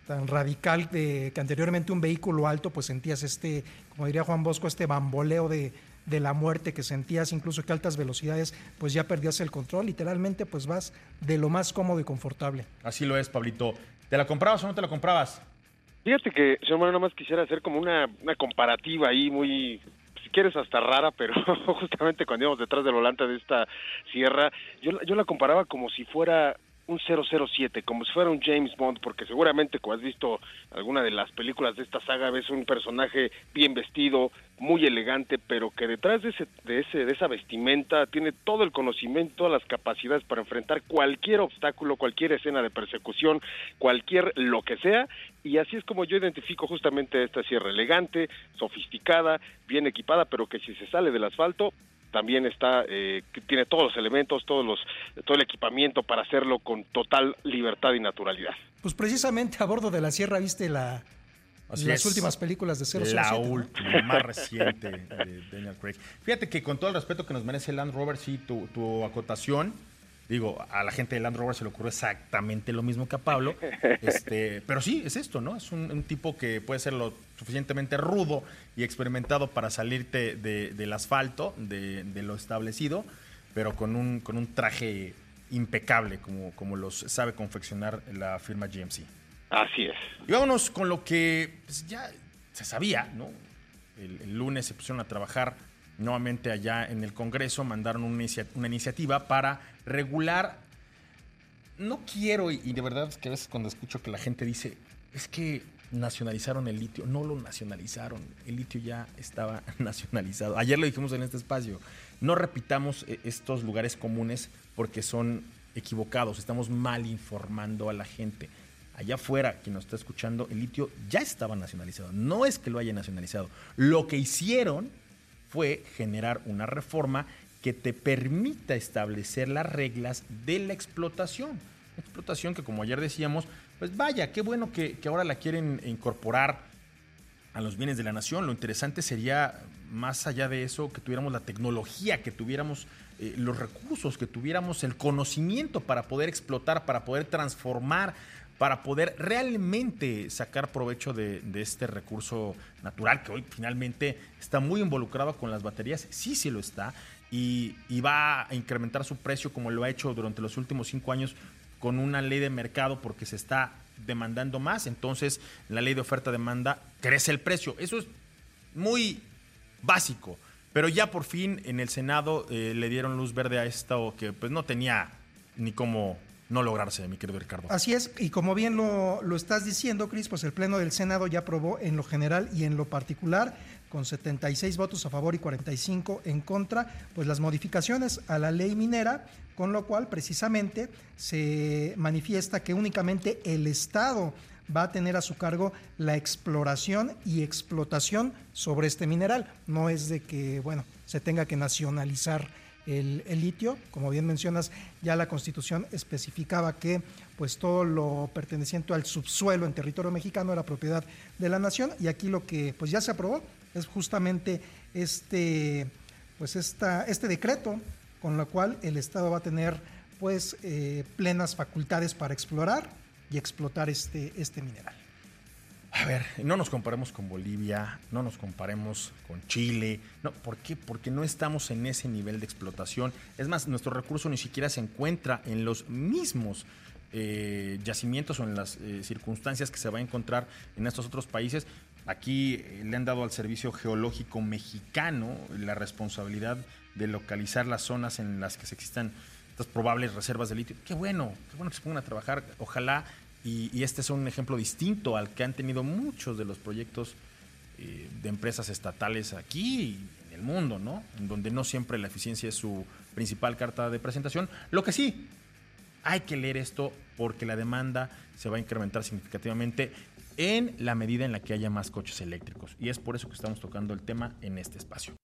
tan 0.07 0.25
radical 0.25 0.89
de 0.89 1.33
que 1.35 1.41
anteriormente 1.41 1.91
un 1.91 1.99
vehículo 1.99 2.47
alto, 2.47 2.69
pues 2.69 2.85
sentías 2.85 3.23
este, 3.23 3.65
como 3.89 4.05
diría 4.05 4.23
Juan 4.23 4.41
Bosco, 4.41 4.65
este 4.67 4.85
bamboleo 4.85 5.49
de, 5.49 5.73
de 6.05 6.19
la 6.21 6.33
muerte 6.33 6.73
que 6.73 6.81
sentías, 6.81 7.33
incluso 7.33 7.63
que 7.63 7.73
a 7.73 7.75
altas 7.75 7.97
velocidades, 7.97 8.55
pues 8.79 8.93
ya 8.93 9.03
perdías 9.03 9.41
el 9.41 9.51
control. 9.51 9.85
Literalmente, 9.85 10.45
pues 10.45 10.65
vas 10.65 10.93
de 11.19 11.37
lo 11.37 11.49
más 11.49 11.73
cómodo 11.73 11.99
y 11.99 12.05
confortable. 12.05 12.65
Así 12.83 13.05
lo 13.05 13.17
es, 13.17 13.27
Pablito. 13.27 13.73
¿Te 14.09 14.17
la 14.17 14.25
comprabas 14.25 14.63
o 14.63 14.67
no 14.67 14.73
te 14.73 14.81
la 14.81 14.87
comprabas? 14.87 15.41
Fíjate 16.05 16.31
que, 16.31 16.57
señor 16.61 16.79
Manuel, 16.79 16.93
nada 16.93 16.99
más 16.99 17.13
quisiera 17.13 17.43
hacer 17.43 17.61
como 17.61 17.77
una, 17.77 18.07
una 18.23 18.35
comparativa 18.35 19.09
ahí 19.09 19.29
muy, 19.29 19.81
quieres 20.37 20.55
hasta 20.55 20.79
rara, 20.79 21.09
pero 21.09 21.33
justamente 21.65 22.27
cuando 22.27 22.43
íbamos 22.43 22.59
detrás 22.59 22.85
del 22.85 22.93
volante 22.93 23.25
de 23.25 23.37
esta 23.37 23.67
sierra, 24.11 24.51
yo, 24.83 24.91
yo 25.01 25.15
la 25.15 25.25
comparaba 25.25 25.65
como 25.65 25.89
si 25.89 26.05
fuera 26.05 26.55
un 26.87 26.99
007, 26.99 27.83
como 27.83 28.05
si 28.05 28.11
fuera 28.13 28.29
un 28.29 28.41
James 28.41 28.75
Bond, 28.77 28.99
porque 29.01 29.25
seguramente 29.25 29.79
como 29.79 29.95
has 29.95 30.01
visto 30.01 30.39
alguna 30.71 31.03
de 31.03 31.11
las 31.11 31.31
películas 31.31 31.75
de 31.75 31.83
esta 31.83 31.99
saga 32.01 32.31
ves 32.31 32.49
un 32.49 32.65
personaje 32.65 33.31
bien 33.53 33.73
vestido, 33.73 34.31
muy 34.59 34.85
elegante, 34.85 35.37
pero 35.37 35.69
que 35.69 35.87
detrás 35.87 36.21
de 36.21 36.29
ese, 36.29 36.47
de 36.63 36.79
ese, 36.79 37.05
de 37.05 37.13
esa 37.13 37.27
vestimenta 37.27 38.05
tiene 38.07 38.31
todo 38.31 38.63
el 38.63 38.71
conocimiento, 38.71 39.35
todas 39.35 39.51
las 39.51 39.65
capacidades 39.65 40.23
para 40.23 40.41
enfrentar 40.41 40.81
cualquier 40.87 41.41
obstáculo, 41.41 41.97
cualquier 41.97 42.31
escena 42.31 42.61
de 42.61 42.69
persecución, 42.69 43.41
cualquier 43.77 44.31
lo 44.35 44.61
que 44.61 44.77
sea, 44.77 45.07
y 45.43 45.57
así 45.57 45.75
es 45.75 45.83
como 45.83 46.05
yo 46.05 46.17
identifico 46.17 46.67
justamente 46.67 47.23
esta 47.23 47.43
sierra 47.43 47.69
elegante, 47.69 48.29
sofisticada, 48.57 49.39
bien 49.67 49.87
equipada, 49.87 50.25
pero 50.25 50.47
que 50.47 50.59
si 50.59 50.73
se 50.75 50.87
sale 50.87 51.11
del 51.11 51.25
asfalto 51.25 51.73
también 52.11 52.45
está 52.45 52.83
eh, 52.87 53.23
tiene 53.47 53.65
todos 53.65 53.83
los 53.83 53.97
elementos, 53.97 54.45
todos 54.45 54.65
los 54.65 54.79
todo 55.25 55.35
el 55.35 55.43
equipamiento 55.43 56.03
para 56.03 56.21
hacerlo 56.21 56.59
con 56.59 56.83
total 56.85 57.35
libertad 57.43 57.93
y 57.93 57.99
naturalidad. 57.99 58.53
Pues 58.81 58.93
precisamente 58.93 59.57
a 59.59 59.65
bordo 59.65 59.91
de 59.91 60.01
la 60.01 60.11
sierra 60.11 60.39
viste 60.39 60.69
la 60.69 61.03
las 61.69 62.05
últimas 62.05 62.37
películas 62.37 62.79
de 62.79 62.85
007. 62.85 63.13
La 63.13 63.35
última, 63.35 64.01
más 64.03 64.23
reciente 64.23 64.89
de 64.89 65.41
Daniel 65.51 65.75
Craig. 65.81 65.95
Fíjate 66.21 66.47
que 66.47 66.63
con 66.63 66.77
todo 66.77 66.89
el 66.89 66.95
respeto 66.95 67.25
que 67.25 67.33
nos 67.33 67.43
merece 67.43 67.73
Land 67.73 67.93
Rover, 67.93 68.15
sí, 68.15 68.37
tu, 68.37 68.67
tu 68.73 69.03
acotación 69.03 69.73
Digo, 70.29 70.65
a 70.69 70.83
la 70.83 70.91
gente 70.91 71.15
de 71.15 71.21
Land 71.21 71.37
Rover 71.37 71.55
se 71.55 71.63
le 71.63 71.69
ocurre 71.69 71.89
exactamente 71.89 72.73
lo 72.73 72.83
mismo 72.83 73.07
que 73.07 73.15
a 73.15 73.19
Pablo. 73.19 73.55
Este, 74.01 74.61
pero 74.65 74.81
sí, 74.81 75.01
es 75.05 75.15
esto, 75.15 75.41
¿no? 75.41 75.55
Es 75.55 75.71
un, 75.71 76.03
tipo 76.03 76.37
que 76.37 76.61
puede 76.61 76.79
ser 76.79 76.93
lo 76.93 77.13
suficientemente 77.37 77.97
rudo 77.97 78.43
y 78.75 78.83
experimentado 78.83 79.47
para 79.47 79.69
salirte 79.69 80.35
del 80.35 80.93
asfalto, 80.93 81.53
de, 81.57 82.03
lo 82.23 82.35
establecido, 82.35 83.05
pero 83.53 83.75
con 83.75 83.95
un, 83.95 84.19
con 84.19 84.37
un 84.37 84.53
traje 84.53 85.13
impecable, 85.51 86.19
como, 86.19 86.51
como 86.51 86.75
los 86.75 86.99
sabe 86.99 87.33
confeccionar 87.33 88.01
la 88.13 88.39
firma 88.39 88.67
GMC. 88.67 89.01
Así 89.49 89.85
es. 89.85 89.95
Y 90.27 90.31
vámonos 90.31 90.69
con 90.69 90.89
lo 90.89 91.03
que 91.03 91.61
pues, 91.65 91.87
ya 91.87 92.09
se 92.51 92.65
sabía, 92.65 93.09
¿no? 93.15 93.29
el 93.97 94.37
lunes 94.37 94.67
se 94.67 94.75
pusieron 94.75 94.99
a 94.99 95.05
trabajar 95.05 95.55
nuevamente 95.97 96.51
allá 96.51 96.85
en 96.85 97.03
el 97.03 97.13
Congreso 97.13 97.63
mandaron 97.63 98.03
una, 98.03 98.23
iniciativa 98.67 99.27
para 99.27 99.61
regular. 99.85 100.59
No 101.77 101.99
quiero, 102.11 102.51
y 102.51 102.73
de 102.73 102.81
verdad 102.81 103.09
es 103.09 103.17
que 103.17 103.29
a 103.29 103.31
veces 103.31 103.47
cuando 103.47 103.69
escucho 103.69 104.01
que 104.01 104.11
la 104.11 104.17
gente 104.17 104.45
dice, 104.45 104.77
es 105.13 105.27
que 105.27 105.63
nacionalizaron 105.91 106.67
el 106.67 106.79
litio, 106.79 107.05
no 107.05 107.23
lo 107.23 107.39
nacionalizaron, 107.39 108.21
el 108.45 108.55
litio 108.55 108.81
ya 108.81 109.07
estaba 109.17 109.63
nacionalizado. 109.79 110.57
Ayer 110.57 110.77
lo 110.77 110.85
dijimos 110.85 111.13
en 111.13 111.23
este 111.23 111.37
espacio, 111.37 111.79
no 112.21 112.35
repitamos 112.35 113.05
eh, 113.07 113.19
estos 113.23 113.63
lugares 113.63 113.95
comunes 113.95 114.49
porque 114.75 115.01
son 115.01 115.43
equivocados, 115.75 116.39
estamos 116.39 116.69
mal 116.69 117.05
informando 117.05 117.89
a 117.89 117.93
la 117.93 118.05
gente. 118.05 118.49
Allá 118.95 119.15
afuera, 119.15 119.59
quien 119.61 119.75
nos 119.75 119.85
está 119.85 119.95
escuchando, 119.95 120.47
el 120.49 120.59
litio 120.59 120.89
ya 121.09 121.19
estaba 121.19 121.55
nacionalizado. 121.55 122.11
No 122.11 122.47
es 122.47 122.57
que 122.57 122.71
lo 122.71 122.79
haya 122.79 122.93
nacionalizado. 122.93 123.47
Lo 123.75 124.07
que 124.07 124.17
hicieron 124.17 124.89
fue 125.49 125.83
generar 125.95 126.41
una 126.45 126.65
reforma 126.65 127.25
que 127.61 127.73
te 127.73 127.93
permita 127.93 128.75
establecer 128.75 129.49
las 129.49 129.65
reglas 129.65 130.23
de 130.45 130.59
la 130.59 130.73
explotación. 130.73 131.59
Explotación 131.97 132.53
que 132.53 132.63
como 132.63 132.83
ayer 132.83 133.01
decíamos, 133.01 133.45
pues 133.79 133.95
vaya, 133.95 134.31
qué 134.31 134.41
bueno 134.41 134.71
que, 134.71 134.97
ahora 135.05 135.23
la 135.23 135.35
quieren 135.35 135.81
incorporar 135.85 136.59
a 137.53 137.61
los 137.61 137.77
bienes 137.77 137.97
de 137.97 138.03
la 138.03 138.13
nación. 138.13 138.45
Lo 138.45 138.51
interesante 138.51 139.01
sería, 139.01 139.59
más 139.91 140.27
allá 140.27 140.47
de 140.47 140.63
eso, 140.63 140.91
que 140.91 141.01
tuviéramos 141.01 141.31
la 141.31 141.39
tecnología, 141.39 142.21
que 142.21 142.31
tuviéramos 142.31 142.87
eh, 143.19 143.33
los 143.37 143.57
recursos, 143.57 144.17
que 144.17 144.27
tuviéramos 144.27 144.83
el 144.83 144.95
conocimiento 144.95 145.79
para 145.79 146.03
poder 146.03 146.29
explotar, 146.29 146.85
para 146.85 147.03
poder 147.03 147.25
transformar 147.25 148.13
para 148.57 148.81
poder 148.81 149.15
realmente 149.17 150.29
sacar 150.29 150.71
provecho 150.71 151.13
de, 151.13 151.41
este 151.55 151.87
recurso 151.87 152.55
natural 152.83 153.23
que 153.23 153.31
hoy 153.31 153.45
finalmente 153.47 154.19
está 154.39 154.59
muy 154.59 154.81
involucrado 154.81 155.37
con 155.37 155.51
las 155.51 155.63
baterías, 155.63 156.07
sí, 156.09 156.35
sí 156.35 156.49
lo 156.49 156.59
está, 156.59 156.93
y, 157.29 157.75
va 158.01 158.47
a 158.47 158.55
incrementar 158.55 159.03
su 159.03 159.17
precio 159.17 159.51
como 159.51 159.69
lo 159.69 159.83
ha 159.83 159.89
hecho 159.89 160.13
durante 160.13 160.41
los 160.41 160.57
últimos 160.57 160.87
cinco 160.87 161.11
años 161.11 161.35
con 161.79 161.99
una 161.99 162.21
ley 162.21 162.39
de 162.39 162.49
mercado 162.49 163.01
porque 163.01 163.25
se 163.25 163.35
está 163.35 163.73
demandando 164.05 164.59
más, 164.59 164.87
entonces 164.87 165.41
la 165.69 165.81
ley 165.81 165.93
de 165.93 166.01
oferta-demanda 166.01 166.81
crece 167.01 167.31
el 167.31 167.39
precio. 167.39 167.75
Eso 167.79 167.97
es 167.97 168.07
muy 168.73 169.21
básico, 169.81 170.37
pero 170.73 170.87
ya 170.87 171.11
por 171.11 171.23
fin 171.23 171.61
en 171.65 171.79
el 171.79 171.89
Senado 171.89 172.45
eh, 172.49 172.73
le 172.75 172.89
dieron 172.89 173.17
luz 173.17 173.33
verde 173.33 173.59
a 173.59 173.65
esto 173.65 174.15
que 174.17 174.33
pues 174.33 174.51
no 174.51 174.63
tenía 174.63 175.09
ni 175.57 175.71
cómo 175.71 176.17
no 176.49 176.63
lograrse, 176.63 177.07
mi 177.07 177.17
querido 177.17 177.39
Ricardo. 177.39 177.67
Así 177.69 177.93
es, 177.93 178.11
y 178.17 178.29
como 178.29 178.55
bien 178.55 178.75
lo, 178.75 179.21
lo 179.21 179.35
estás 179.35 179.65
diciendo, 179.65 180.09
Cris, 180.09 180.29
pues 180.29 180.43
el 180.43 180.53
Pleno 180.53 180.77
del 180.77 180.91
Senado 180.91 181.27
ya 181.27 181.39
aprobó 181.39 181.79
en 181.79 181.95
lo 181.97 182.03
general 182.03 182.49
y 182.53 182.63
en 182.63 182.77
lo 182.77 182.85
particular, 182.85 183.55
con 183.89 184.05
76 184.05 184.77
votos 184.77 185.05
a 185.05 185.09
favor 185.09 185.35
y 185.35 185.39
45 185.39 186.21
en 186.25 186.41
contra, 186.41 186.93
pues 187.15 187.27
las 187.27 187.39
modificaciones 187.39 188.21
a 188.27 188.37
la 188.39 188.51
ley 188.51 188.75
minera, 188.75 189.25
con 189.55 189.73
lo 189.73 189.85
cual 189.85 190.07
precisamente 190.07 190.89
se 191.15 191.93
manifiesta 191.97 192.61
que 192.61 192.73
únicamente 192.73 193.39
el 193.45 193.67
Estado 193.67 194.33
va 194.75 194.83
a 194.83 194.91
tener 194.91 195.15
a 195.15 195.21
su 195.21 195.37
cargo 195.37 195.73
la 195.97 196.15
exploración 196.15 197.13
y 197.25 197.43
explotación 197.43 198.33
sobre 198.53 198.87
este 198.87 199.07
mineral. 199.07 199.51
No 199.65 199.89
es 199.89 200.09
de 200.09 200.21
que, 200.21 200.59
bueno, 200.59 200.85
se 201.05 201.19
tenga 201.19 201.45
que 201.45 201.55
nacionalizar 201.55 202.49
el, 202.87 203.23
litio. 203.41 203.77
Como 203.91 204.09
bien 204.09 204.25
mencionas, 204.25 204.71
ya 205.01 205.15
la 205.15 205.27
Constitución 205.27 205.85
especificaba 205.91 206.77
que 206.77 207.01
pues 207.37 207.57
todo 207.57 207.83
lo 207.83 208.29
perteneciente 208.33 208.93
al 208.93 209.05
subsuelo 209.05 209.65
en 209.65 209.73
territorio 209.73 210.09
mexicano 210.09 210.53
era 210.53 210.63
propiedad 210.63 211.03
de 211.37 211.49
la 211.49 211.59
nación 211.59 211.91
y 211.99 212.07
aquí 212.07 212.29
lo 212.29 212.45
que 212.45 212.73
pues 212.77 212.89
ya 212.89 213.01
se 213.01 213.11
aprobó 213.11 213.43
es 213.75 213.85
justamente 213.85 214.61
este 214.93 215.87
pues 216.37 216.55
esta, 216.55 217.03
este 217.03 217.27
decreto 217.27 217.79
con 218.21 218.37
lo 218.37 218.47
cual 218.47 218.77
el 218.81 218.97
Estado 218.97 219.29
va 219.29 219.37
a 219.37 219.43
tener 219.43 219.79
pues 220.19 220.57
eh, 220.63 221.03
plenas 221.15 221.55
facultades 221.55 222.13
para 222.13 222.33
explorar 222.33 222.89
y 223.29 223.37
explotar 223.37 223.89
este, 223.89 224.33
este 224.37 224.61
mineral. 224.61 224.95
A 225.99 226.05
ver, 226.05 226.25
no 226.43 226.57
nos 226.57 226.69
comparemos 226.69 227.11
con 227.11 227.27
Bolivia, 227.27 227.99
no 228.11 228.21
nos 228.21 228.37
comparemos 228.37 229.11
con 229.27 229.41
Chile. 229.47 229.99
No, 230.21 230.31
¿Por 230.31 230.57
qué? 230.57 230.75
Porque 230.75 231.09
no 231.09 231.23
estamos 231.23 231.71
en 231.71 231.87
ese 231.87 232.07
nivel 232.07 232.39
de 232.39 232.45
explotación. 232.45 233.11
Es 233.37 233.47
más, 233.47 233.67
nuestro 233.67 233.91
recurso 233.91 234.29
ni 234.29 234.37
siquiera 234.37 234.69
se 234.69 234.79
encuentra 234.79 235.41
en 235.45 235.65
los 235.65 235.89
mismos 235.89 236.65
eh, 237.13 237.79
yacimientos 237.83 238.39
o 238.39 238.43
en 238.43 238.53
las 238.53 238.77
eh, 238.77 239.01
circunstancias 239.03 239.71
que 239.71 239.79
se 239.79 239.89
va 239.89 239.97
a 239.97 240.01
encontrar 240.01 240.47
en 240.75 240.85
estos 240.85 241.07
otros 241.07 241.25
países. 241.25 241.65
Aquí 242.05 242.55
eh, 242.55 242.83
le 242.85 242.95
han 242.95 243.05
dado 243.05 243.23
al 243.23 243.31
Servicio 243.31 243.71
Geológico 243.71 244.39
Mexicano 244.39 245.35
la 245.57 245.73
responsabilidad 245.73 246.57
de 246.93 247.07
localizar 247.07 247.65
las 247.65 247.81
zonas 247.81 248.19
en 248.19 248.39
las 248.39 248.57
que 248.57 248.63
existan 248.63 249.13
estas 249.49 249.65
probables 249.65 250.13
reservas 250.13 250.49
de 250.49 250.55
litio. 250.55 250.75
Qué 250.85 250.93
bueno, 250.93 251.33
qué 251.49 251.57
bueno 251.57 251.71
que 251.71 251.77
se 251.77 251.81
pongan 251.81 251.97
a 251.97 252.05
trabajar. 252.05 252.43
Ojalá 252.59 253.03
y, 253.47 253.83
este 253.83 254.01
es 254.01 254.09
un 254.09 254.27
ejemplo 254.27 254.57
distinto 254.57 255.15
al 255.15 255.29
que 255.29 255.45
han 255.45 255.53
tenido 255.53 255.81
muchos 255.81 256.37
de 256.37 256.43
los 256.43 256.57
proyectos 256.57 257.15
eh, 257.77 258.09
de 258.21 258.27
empresas 258.27 258.67
estatales 258.67 259.31
aquí 259.33 259.81
y 259.81 260.09
en 260.27 260.33
el 260.33 260.41
mundo, 260.41 260.79
¿no? 260.79 261.01
En 261.17 261.29
donde 261.29 261.49
no 261.49 261.63
siempre 261.63 261.97
la 261.97 262.07
eficiencia 262.07 262.49
es 262.49 262.55
su 262.55 262.85
principal 263.15 263.55
carta 263.55 263.89
de 263.89 263.99
presentación. 263.99 264.49
Lo 264.69 264.83
que 264.83 264.91
sí, 264.91 265.27
hay 266.03 266.21
que 266.21 266.35
leer 266.35 266.57
esto 266.57 266.91
porque 267.15 267.45
la 267.45 267.55
demanda 267.55 268.09
se 268.35 268.49
va 268.49 268.57
a 268.57 268.59
incrementar 268.59 269.05
significativamente 269.05 269.93
en 270.35 270.75
la 270.77 270.95
medida 270.95 271.23
en 271.23 271.31
la 271.31 271.39
que 271.39 271.53
haya 271.53 271.69
más 271.69 271.89
coches 271.89 272.19
eléctricos. 272.19 272.75
Y 272.81 272.89
es 272.89 272.99
por 272.99 273.15
eso 273.15 273.29
que 273.29 273.35
estamos 273.35 273.61
tocando 273.61 273.93
el 273.93 274.01
tema 274.01 274.35
en 274.41 274.57
este 274.57 274.77
espacio 274.77 275.15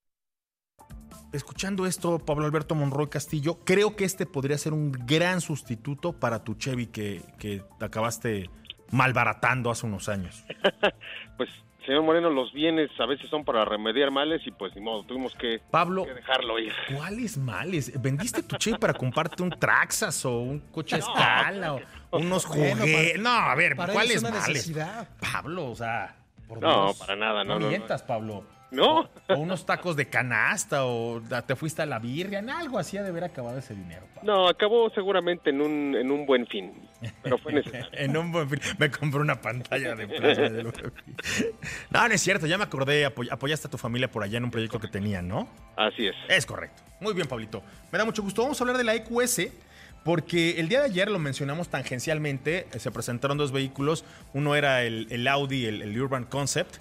escuchando 1.34 1.86
esto, 1.86 2.20
Pablo 2.20 2.46
Alberto 2.46 2.76
Monroy 2.76 3.08
Castillo, 3.08 3.60
creo 3.66 3.96
que 3.96 4.06
este 4.06 4.26
podría 4.26 4.58
ser 4.58 4.74
un 4.74 4.92
gran 4.92 5.42
sustituto 5.42 6.14
para 6.14 6.44
tu 6.44 6.56
Chevy 6.56 6.88
que, 6.88 7.22
que 7.40 7.64
acabaste 7.82 8.50
malbaratando 8.92 9.72
hace 9.72 9.86
unos 9.86 10.08
años. 10.08 10.46
pues 11.38 11.50
señor 11.86 12.04
Moreno, 12.04 12.30
los 12.30 12.54
bienes 12.54 12.90
a 13.00 13.06
veces 13.06 13.30
son 13.30 13.44
para 13.44 13.66
remediar 13.66 14.12
males 14.12 14.42
y 14.46 14.52
pues 14.52 14.76
ni 14.76 14.82
modo, 14.82 15.04
tuvimos 15.04 15.36
que, 15.36 15.60
Pablo, 15.72 16.06
dejarlo 16.06 16.60
ir. 16.60 16.72
¿Cuáles 16.96 17.38
males? 17.38 18.02
¿Vendiste 18.02 18.44
tu 18.44 18.56
chip 18.58 18.78
para 18.78 18.94
comprarte 18.94 19.44
un 19.44 19.50
Traxas 19.50 20.26
o 20.26 20.40
un 20.40 20.60
coche 20.60 20.96
a 20.98 21.00
escala 21.00 21.74
o 21.74 21.82
unos 22.20 22.46
juguetes? 22.46 23.20
no, 23.20 23.30
a 23.30 23.56
ver, 23.56 23.76
¿cuáles 23.76 24.24
males? 24.24 24.72
Pablo, 25.20 25.72
o 25.72 25.76
sea, 25.76 26.16
por 26.48 26.62
no, 26.62 26.94
para 26.94 27.16
nada, 27.16 27.44
no, 27.44 27.60
no 27.60 27.68
mientas, 27.68 28.04
Pablo. 28.04 28.46
¿No? 28.74 29.10
O, 29.30 29.36
unos 29.38 29.66
tacos 29.66 29.96
de 29.96 30.08
canasta, 30.08 30.86
o 30.86 31.22
te 31.46 31.56
fuiste 31.56 31.84
a 31.84 31.86
la 31.86 32.00
birria, 32.00 32.40
en 32.40 32.50
algo 32.50 32.80
así 32.80 32.98
de 32.98 33.08
haber 33.08 33.24
acabado 33.24 33.60
ese 33.60 33.76
dinero. 33.76 34.02
No, 34.24 34.48
acabó 34.48 34.90
seguramente 34.90 35.52
en 35.52 35.62
un, 35.62 35.96
en 35.96 36.12
un 36.12 36.26
buen 36.26 36.48
fin, 36.48 36.74
pero 37.22 37.38
fue 37.38 37.54
necesario. 37.54 37.88
en 37.94 38.18
un 38.18 38.32
buen 38.32 38.50
fin. 38.50 38.60
Me 38.80 38.90
compré 38.90 39.20
una 39.20 39.40
pantalla 39.40 39.96
de 39.96 40.08
plasma. 40.08 40.50
no, 41.92 42.08
no 42.08 42.14
es 42.14 42.22
cierto, 42.22 42.48
ya 42.48 42.58
me 42.58 42.64
acordé, 42.64 43.06
apoyaste 43.06 43.68
a 43.68 43.72
tu 43.72 43.78
familia 43.78 44.10
por 44.10 44.24
allá 44.24 44.40
en 44.40 44.46
un 44.46 44.52
proyecto 44.52 44.80
que 44.80 44.88
tenían, 44.88 45.28
¿no? 45.28 45.48
Así 45.76 46.08
es. 46.08 46.16
Es 46.28 46.46
correcto. 46.46 46.82
Muy 47.00 47.14
bien, 47.14 47.28
Pablito. 47.28 47.62
Me 47.92 48.00
da 48.00 48.06
mucho 48.06 48.24
gusto. 48.24 48.42
Vamos 48.42 48.60
a 48.60 48.64
hablar 48.64 48.78
de 48.78 48.84
la 48.84 48.96
EQS. 48.96 49.52
Porque 50.04 50.60
el 50.60 50.68
día 50.68 50.80
de 50.80 50.88
ayer 50.88 51.10
lo 51.10 51.18
mencionamos 51.18 51.70
tangencialmente, 51.70 52.68
se 52.78 52.92
presentaron 52.92 53.38
dos 53.38 53.54
vehículos, 53.54 54.04
uno 54.34 54.54
era 54.54 54.84
el, 54.84 55.28
Audi, 55.30 55.66
el 55.66 55.98
Urban 56.02 56.26
Concept, 56.26 56.76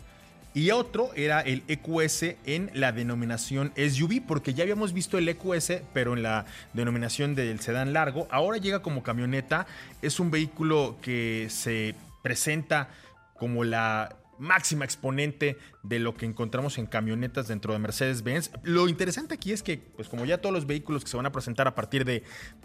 y 0.55 0.71
otro 0.71 1.11
era 1.15 1.41
el 1.41 1.62
EQS 1.67 2.37
en 2.45 2.71
la 2.75 2.93
denominación 2.93 3.73
SUV, 3.77 4.27
porque 4.27 4.53
ya 4.53 4.62
habíamos 4.62 4.93
visto 4.93 5.17
el 5.17 5.29
EQS, 5.29 5.83
pero 5.95 6.12
en 6.15 6.23
la 6.23 6.45
denominación 6.75 7.35
del 7.35 7.61
sedán 7.61 7.93
largo. 7.93 8.29
Ahora 8.31 8.59
llega 8.59 8.83
como 8.83 9.03
camioneta. 9.03 9.67
Es 10.03 10.21
un 10.21 10.31
vehículo 10.31 10.99
que 11.01 11.47
se 11.49 11.95
presenta 12.23 12.91
como 13.35 13.65
la 13.65 14.17
máxima 14.38 14.85
exponente 14.85 15.57
de 15.83 15.99
lo 16.01 16.15
que 16.15 16.27
encontramos 16.27 16.77
en 16.77 16.87
camionetas 16.87 17.49
dentro 17.49 17.73
de 17.73 17.79
Mercedes-Benz. 17.79 18.51
Lo 18.62 18.88
interesante 18.88 19.35
aquí 19.35 19.53
es 19.53 19.62
que, 19.62 19.79
pues 19.79 20.09
como 20.09 20.25
ya 20.25 20.38
todos 20.38 20.53
los 20.53 20.67
vehículos 20.67 21.05
que 21.05 21.11
se 21.11 21.17
van 21.17 21.27
a 21.27 21.33
presentar 21.33 21.69
a 21.69 21.75
partir 21.75 22.05
de, 22.05 22.25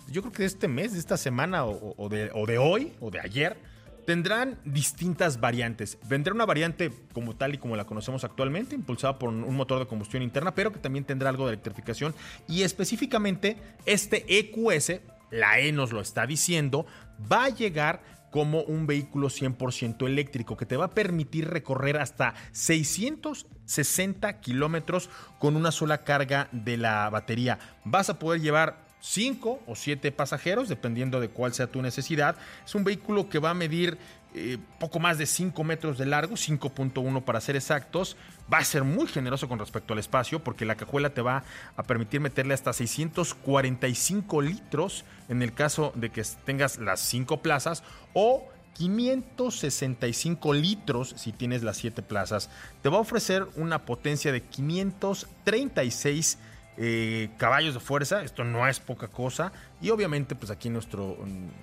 yo 0.09 0.21
creo 0.21 0.33
que 0.33 0.43
de 0.43 0.47
este 0.47 0.67
mes, 0.67 0.93
de 0.93 0.99
esta 0.99 1.17
semana 1.17 1.65
o, 1.65 2.09
de, 2.09 2.31
o 2.33 2.45
de 2.45 2.57
hoy 2.57 2.93
o 2.99 3.11
de 3.11 3.19
ayer, 3.19 3.57
Tendrán 4.07 4.57
distintas 4.63 5.41
variantes. 5.41 5.97
Vendrá 6.07 6.33
una 6.33 6.45
variante 6.45 6.93
como 7.11 7.35
tal 7.35 7.55
y 7.55 7.57
como 7.57 7.75
la 7.75 7.83
conocemos 7.83 8.23
actualmente, 8.23 8.73
impulsada 8.73 9.19
por 9.19 9.27
un 9.27 9.53
motor 9.53 9.79
de 9.79 9.85
combustión 9.85 10.23
interna, 10.23 10.55
pero 10.55 10.71
que 10.71 10.79
también 10.79 11.03
tendrá 11.03 11.27
algo 11.27 11.45
de 11.45 11.51
electrificación. 11.51 12.15
Y 12.47 12.61
específicamente 12.61 13.57
este 13.85 14.23
EQS, 14.39 15.01
la 15.29 15.59
E 15.59 15.73
nos 15.73 15.91
lo 15.91 15.99
está 15.99 16.25
diciendo, 16.25 16.85
va 17.29 17.43
a 17.43 17.49
llegar 17.49 18.01
como 18.31 18.61
un 18.61 18.87
vehículo 18.87 19.27
100% 19.27 20.07
eléctrico 20.07 20.55
que 20.55 20.65
te 20.65 20.77
va 20.77 20.85
a 20.85 20.91
permitir 20.91 21.49
recorrer 21.49 21.97
hasta 21.97 22.33
660 22.53 24.39
kilómetros 24.39 25.09
con 25.37 25.57
una 25.57 25.71
sola 25.73 26.05
carga 26.05 26.47
de 26.53 26.77
la 26.77 27.09
batería. 27.09 27.59
Vas 27.83 28.09
a 28.09 28.19
poder 28.19 28.39
llevar 28.39 28.86
5 28.99 29.61
o 29.65 29.75
7 29.75 30.11
pasajeros, 30.11 30.69
dependiendo 30.69 31.19
de 31.19 31.29
cuál 31.29 31.53
sea 31.53 31.67
tu 31.67 31.81
necesidad. 31.81 32.35
Es 32.65 32.75
un 32.75 32.83
vehículo 32.83 33.29
que 33.29 33.39
va 33.39 33.51
a 33.51 33.53
medir 33.53 33.97
eh, 34.33 34.57
poco 34.79 34.99
más 34.99 35.17
de 35.17 35.25
5 35.25 35.63
metros 35.63 35.97
de 35.97 36.05
largo, 36.05 36.35
5.1 36.35 37.23
para 37.23 37.41
ser 37.41 37.55
exactos. 37.55 38.17
Va 38.51 38.59
a 38.59 38.63
ser 38.63 38.83
muy 38.83 39.07
generoso 39.07 39.47
con 39.47 39.59
respecto 39.59 39.93
al 39.93 39.99
espacio 39.99 40.43
porque 40.43 40.65
la 40.65 40.75
cajuela 40.75 41.09
te 41.09 41.21
va 41.21 41.43
a 41.75 41.83
permitir 41.83 42.19
meterle 42.19 42.53
hasta 42.53 42.73
645 42.73 44.41
litros 44.41 45.05
en 45.29 45.41
el 45.41 45.53
caso 45.53 45.91
de 45.95 46.09
que 46.09 46.23
tengas 46.45 46.77
las 46.77 46.99
5 46.99 47.41
plazas 47.41 47.83
o 48.13 48.47
565 48.73 50.53
litros 50.53 51.15
si 51.17 51.31
tienes 51.31 51.63
las 51.63 51.77
7 51.77 52.03
plazas. 52.03 52.49
Te 52.83 52.89
va 52.89 52.97
a 52.97 53.01
ofrecer 53.01 53.47
una 53.55 53.85
potencia 53.85 54.31
de 54.31 54.41
536 54.41 56.37
eh, 56.77 57.29
caballos 57.37 57.73
de 57.73 57.79
fuerza, 57.79 58.21
esto 58.23 58.43
no 58.43 58.67
es 58.67 58.79
poca 58.79 59.07
cosa. 59.07 59.51
Y 59.81 59.89
obviamente, 59.89 60.35
pues 60.35 60.51
aquí 60.51 60.67
en 60.67 60.73
nuestro, 60.73 61.17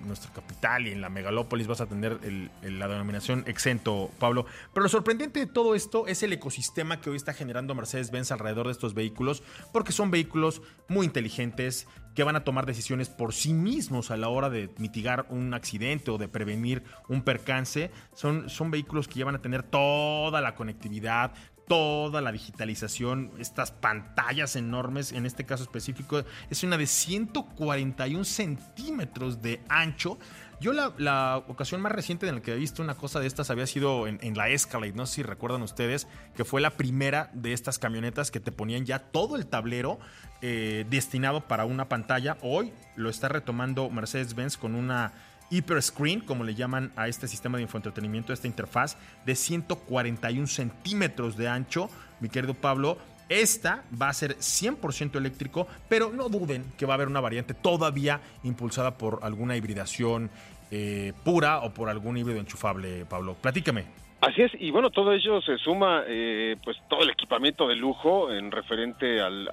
nuestro 0.05 0.31
capital 0.33 0.87
y 0.87 0.91
en 0.91 1.01
la 1.01 1.09
megalópolis 1.09 1.67
vas 1.67 1.81
a 1.81 1.85
tener 1.85 2.19
la 2.61 2.87
denominación 2.87 3.43
exento, 3.47 4.09
Pablo. 4.19 4.45
Pero 4.73 4.83
lo 4.83 4.89
sorprendente 4.89 5.39
de 5.39 5.47
todo 5.47 5.75
esto 5.75 6.07
es 6.07 6.23
el 6.23 6.33
ecosistema 6.33 6.99
que 6.99 7.09
hoy 7.09 7.17
está 7.17 7.33
generando 7.33 7.75
Mercedes-Benz 7.75 8.31
alrededor 8.31 8.67
de 8.67 8.73
estos 8.73 8.93
vehículos, 8.93 9.43
porque 9.73 9.91
son 9.91 10.11
vehículos 10.11 10.61
muy 10.87 11.05
inteligentes 11.05 11.87
que 12.13 12.23
van 12.23 12.37
a 12.37 12.45
tomar 12.45 12.65
decisiones 12.65 13.09
por 13.09 13.33
sí 13.33 13.53
mismos 13.53 14.09
a 14.09 14.17
la 14.17 14.29
hora 14.29 14.49
de 14.49 14.69
mitigar 14.77 15.25
un 15.29 15.53
accidente 15.53 16.11
o 16.11 16.17
de 16.17 16.29
prevenir 16.29 16.83
un 17.09 17.21
percance. 17.21 17.91
Son, 18.13 18.49
son 18.49 18.71
vehículos 18.71 19.07
que 19.07 19.19
ya 19.19 19.25
van 19.25 19.35
a 19.35 19.41
tener 19.41 19.63
toda 19.63 20.39
la 20.39 20.55
conectividad, 20.55 21.33
toda 21.67 22.21
la 22.21 22.31
digitalización, 22.31 23.31
estas 23.39 23.71
pantallas 23.71 24.55
enormes, 24.55 25.11
en 25.11 25.25
este 25.25 25.45
caso 25.45 25.63
específico, 25.63 26.23
es 26.49 26.63
una 26.63 26.77
de 26.77 26.87
141 26.87 28.23
centímetros 28.23 29.41
de 29.41 29.61
ancho. 29.69 30.17
Yo 30.61 30.71
la, 30.73 31.37
ocasión 31.47 31.81
más 31.81 31.91
reciente 31.91 32.27
en 32.27 32.35
la 32.35 32.41
que 32.41 32.53
he 32.53 32.55
visto 32.55 32.81
una 32.81 32.95
cosa 32.95 33.19
de 33.19 33.27
estas 33.27 33.49
había 33.49 33.67
sido 33.67 34.07
en, 34.07 34.37
la 34.37 34.49
Escalade, 34.49 34.93
no 34.93 35.05
sé 35.05 35.15
si 35.15 35.23
recuerdan 35.23 35.61
ustedes, 35.61 36.07
que 36.35 36.45
fue 36.45 36.61
la 36.61 36.71
primera 36.71 37.29
de 37.33 37.51
estas 37.51 37.77
camionetas 37.77 38.31
que 38.31 38.39
te 38.39 38.51
ponían 38.51 38.85
ya 38.85 38.99
todo 38.99 39.35
el 39.35 39.47
tablero 39.47 39.99
eh, 40.41 40.85
destinado 40.89 41.47
para 41.47 41.65
una 41.65 41.89
pantalla. 41.89 42.37
Hoy 42.41 42.73
lo 42.95 43.09
está 43.09 43.27
retomando 43.27 43.89
Mercedes-Benz 43.89 44.57
con 44.57 44.75
una 44.75 45.13
Hyper 45.49 45.81
Screen, 45.81 46.21
como 46.21 46.43
le 46.43 46.55
llaman 46.55 46.91
a 46.95 47.07
este 47.07 47.27
sistema 47.27 47.57
de 47.57 47.63
infoentretenimiento, 47.63 48.33
esta 48.33 48.47
interfaz 48.47 48.97
de 49.25 49.35
141 49.35 50.47
centímetros 50.47 51.37
de 51.37 51.47
ancho, 51.47 51.89
mi 52.19 52.29
querido 52.29 52.53
Pablo. 52.53 52.97
Esta 53.27 53.83
va 53.99 54.09
a 54.09 54.13
ser 54.13 54.37
100% 54.37 55.15
eléctrico, 55.15 55.67
pero 55.89 56.11
no 56.11 56.29
duden 56.29 56.63
que 56.77 56.85
va 56.85 56.93
a 56.93 56.95
haber 56.95 57.07
una 57.07 57.21
variante 57.21 57.53
todavía 57.55 58.21
impulsada 58.43 58.97
por 58.97 59.19
alguna 59.23 59.55
hibridación 59.55 60.29
eh, 60.69 61.13
pura 61.23 61.59
o 61.59 61.73
por 61.73 61.89
algún 61.89 62.17
híbrido 62.17 62.39
enchufable, 62.39 63.05
Pablo. 63.05 63.35
Platícame. 63.41 63.85
Así 64.21 64.41
es, 64.41 64.51
y 64.59 64.71
bueno, 64.71 64.89
todo 64.89 65.11
ello 65.11 65.41
se 65.41 65.57
suma, 65.57 66.03
eh, 66.07 66.55
pues 66.63 66.77
todo 66.89 67.01
el 67.03 67.09
equipamiento 67.11 67.67
de 67.67 67.75
lujo 67.75 68.31
en 68.31 68.51
referente 68.51 69.21
al 69.21 69.47